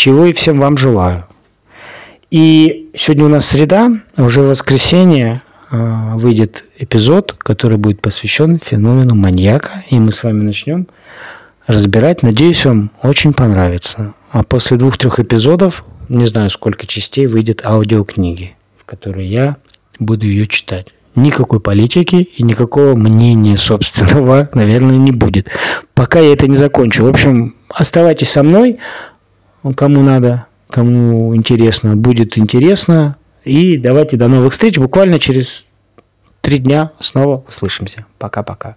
Чего 0.00 0.24
и 0.24 0.32
всем 0.32 0.58
вам 0.60 0.78
желаю. 0.78 1.26
И 2.30 2.88
сегодня 2.96 3.26
у 3.26 3.28
нас 3.28 3.44
среда, 3.44 3.90
а 4.16 4.24
уже 4.24 4.40
в 4.40 4.48
воскресенье 4.48 5.42
э, 5.70 6.12
выйдет 6.14 6.64
эпизод, 6.78 7.34
который 7.34 7.76
будет 7.76 8.00
посвящен 8.00 8.58
феномену 8.58 9.14
маньяка. 9.14 9.84
И 9.90 9.98
мы 9.98 10.10
с 10.12 10.22
вами 10.22 10.40
начнем 10.40 10.86
разбирать. 11.66 12.22
Надеюсь, 12.22 12.64
вам 12.64 12.92
очень 13.02 13.34
понравится. 13.34 14.14
А 14.30 14.42
после 14.42 14.78
двух-трех 14.78 15.20
эпизодов, 15.20 15.84
не 16.08 16.24
знаю, 16.24 16.48
сколько 16.48 16.86
частей, 16.86 17.26
выйдет 17.26 17.66
аудиокниги, 17.66 18.56
в 18.78 18.86
которой 18.86 19.26
я 19.26 19.54
буду 19.98 20.24
ее 20.24 20.46
читать 20.46 20.94
никакой 21.14 21.60
политики 21.60 22.28
и 22.36 22.42
никакого 22.42 22.94
мнения 22.94 23.58
собственного, 23.58 24.48
наверное, 24.54 24.96
не 24.96 25.12
будет. 25.12 25.48
Пока 25.92 26.20
я 26.20 26.32
это 26.32 26.46
не 26.46 26.56
закончу. 26.56 27.04
В 27.04 27.08
общем, 27.08 27.56
оставайтесь 27.68 28.30
со 28.30 28.42
мной, 28.42 28.78
кому 29.76 30.02
надо, 30.02 30.46
кому 30.68 31.34
интересно, 31.36 31.96
будет 31.96 32.38
интересно. 32.38 33.16
И 33.44 33.78
давайте 33.78 34.16
до 34.16 34.28
новых 34.28 34.52
встреч. 34.52 34.78
Буквально 34.78 35.18
через 35.18 35.66
три 36.40 36.58
дня 36.58 36.92
снова 36.98 37.44
услышимся. 37.48 38.06
Пока-пока. 38.18 38.76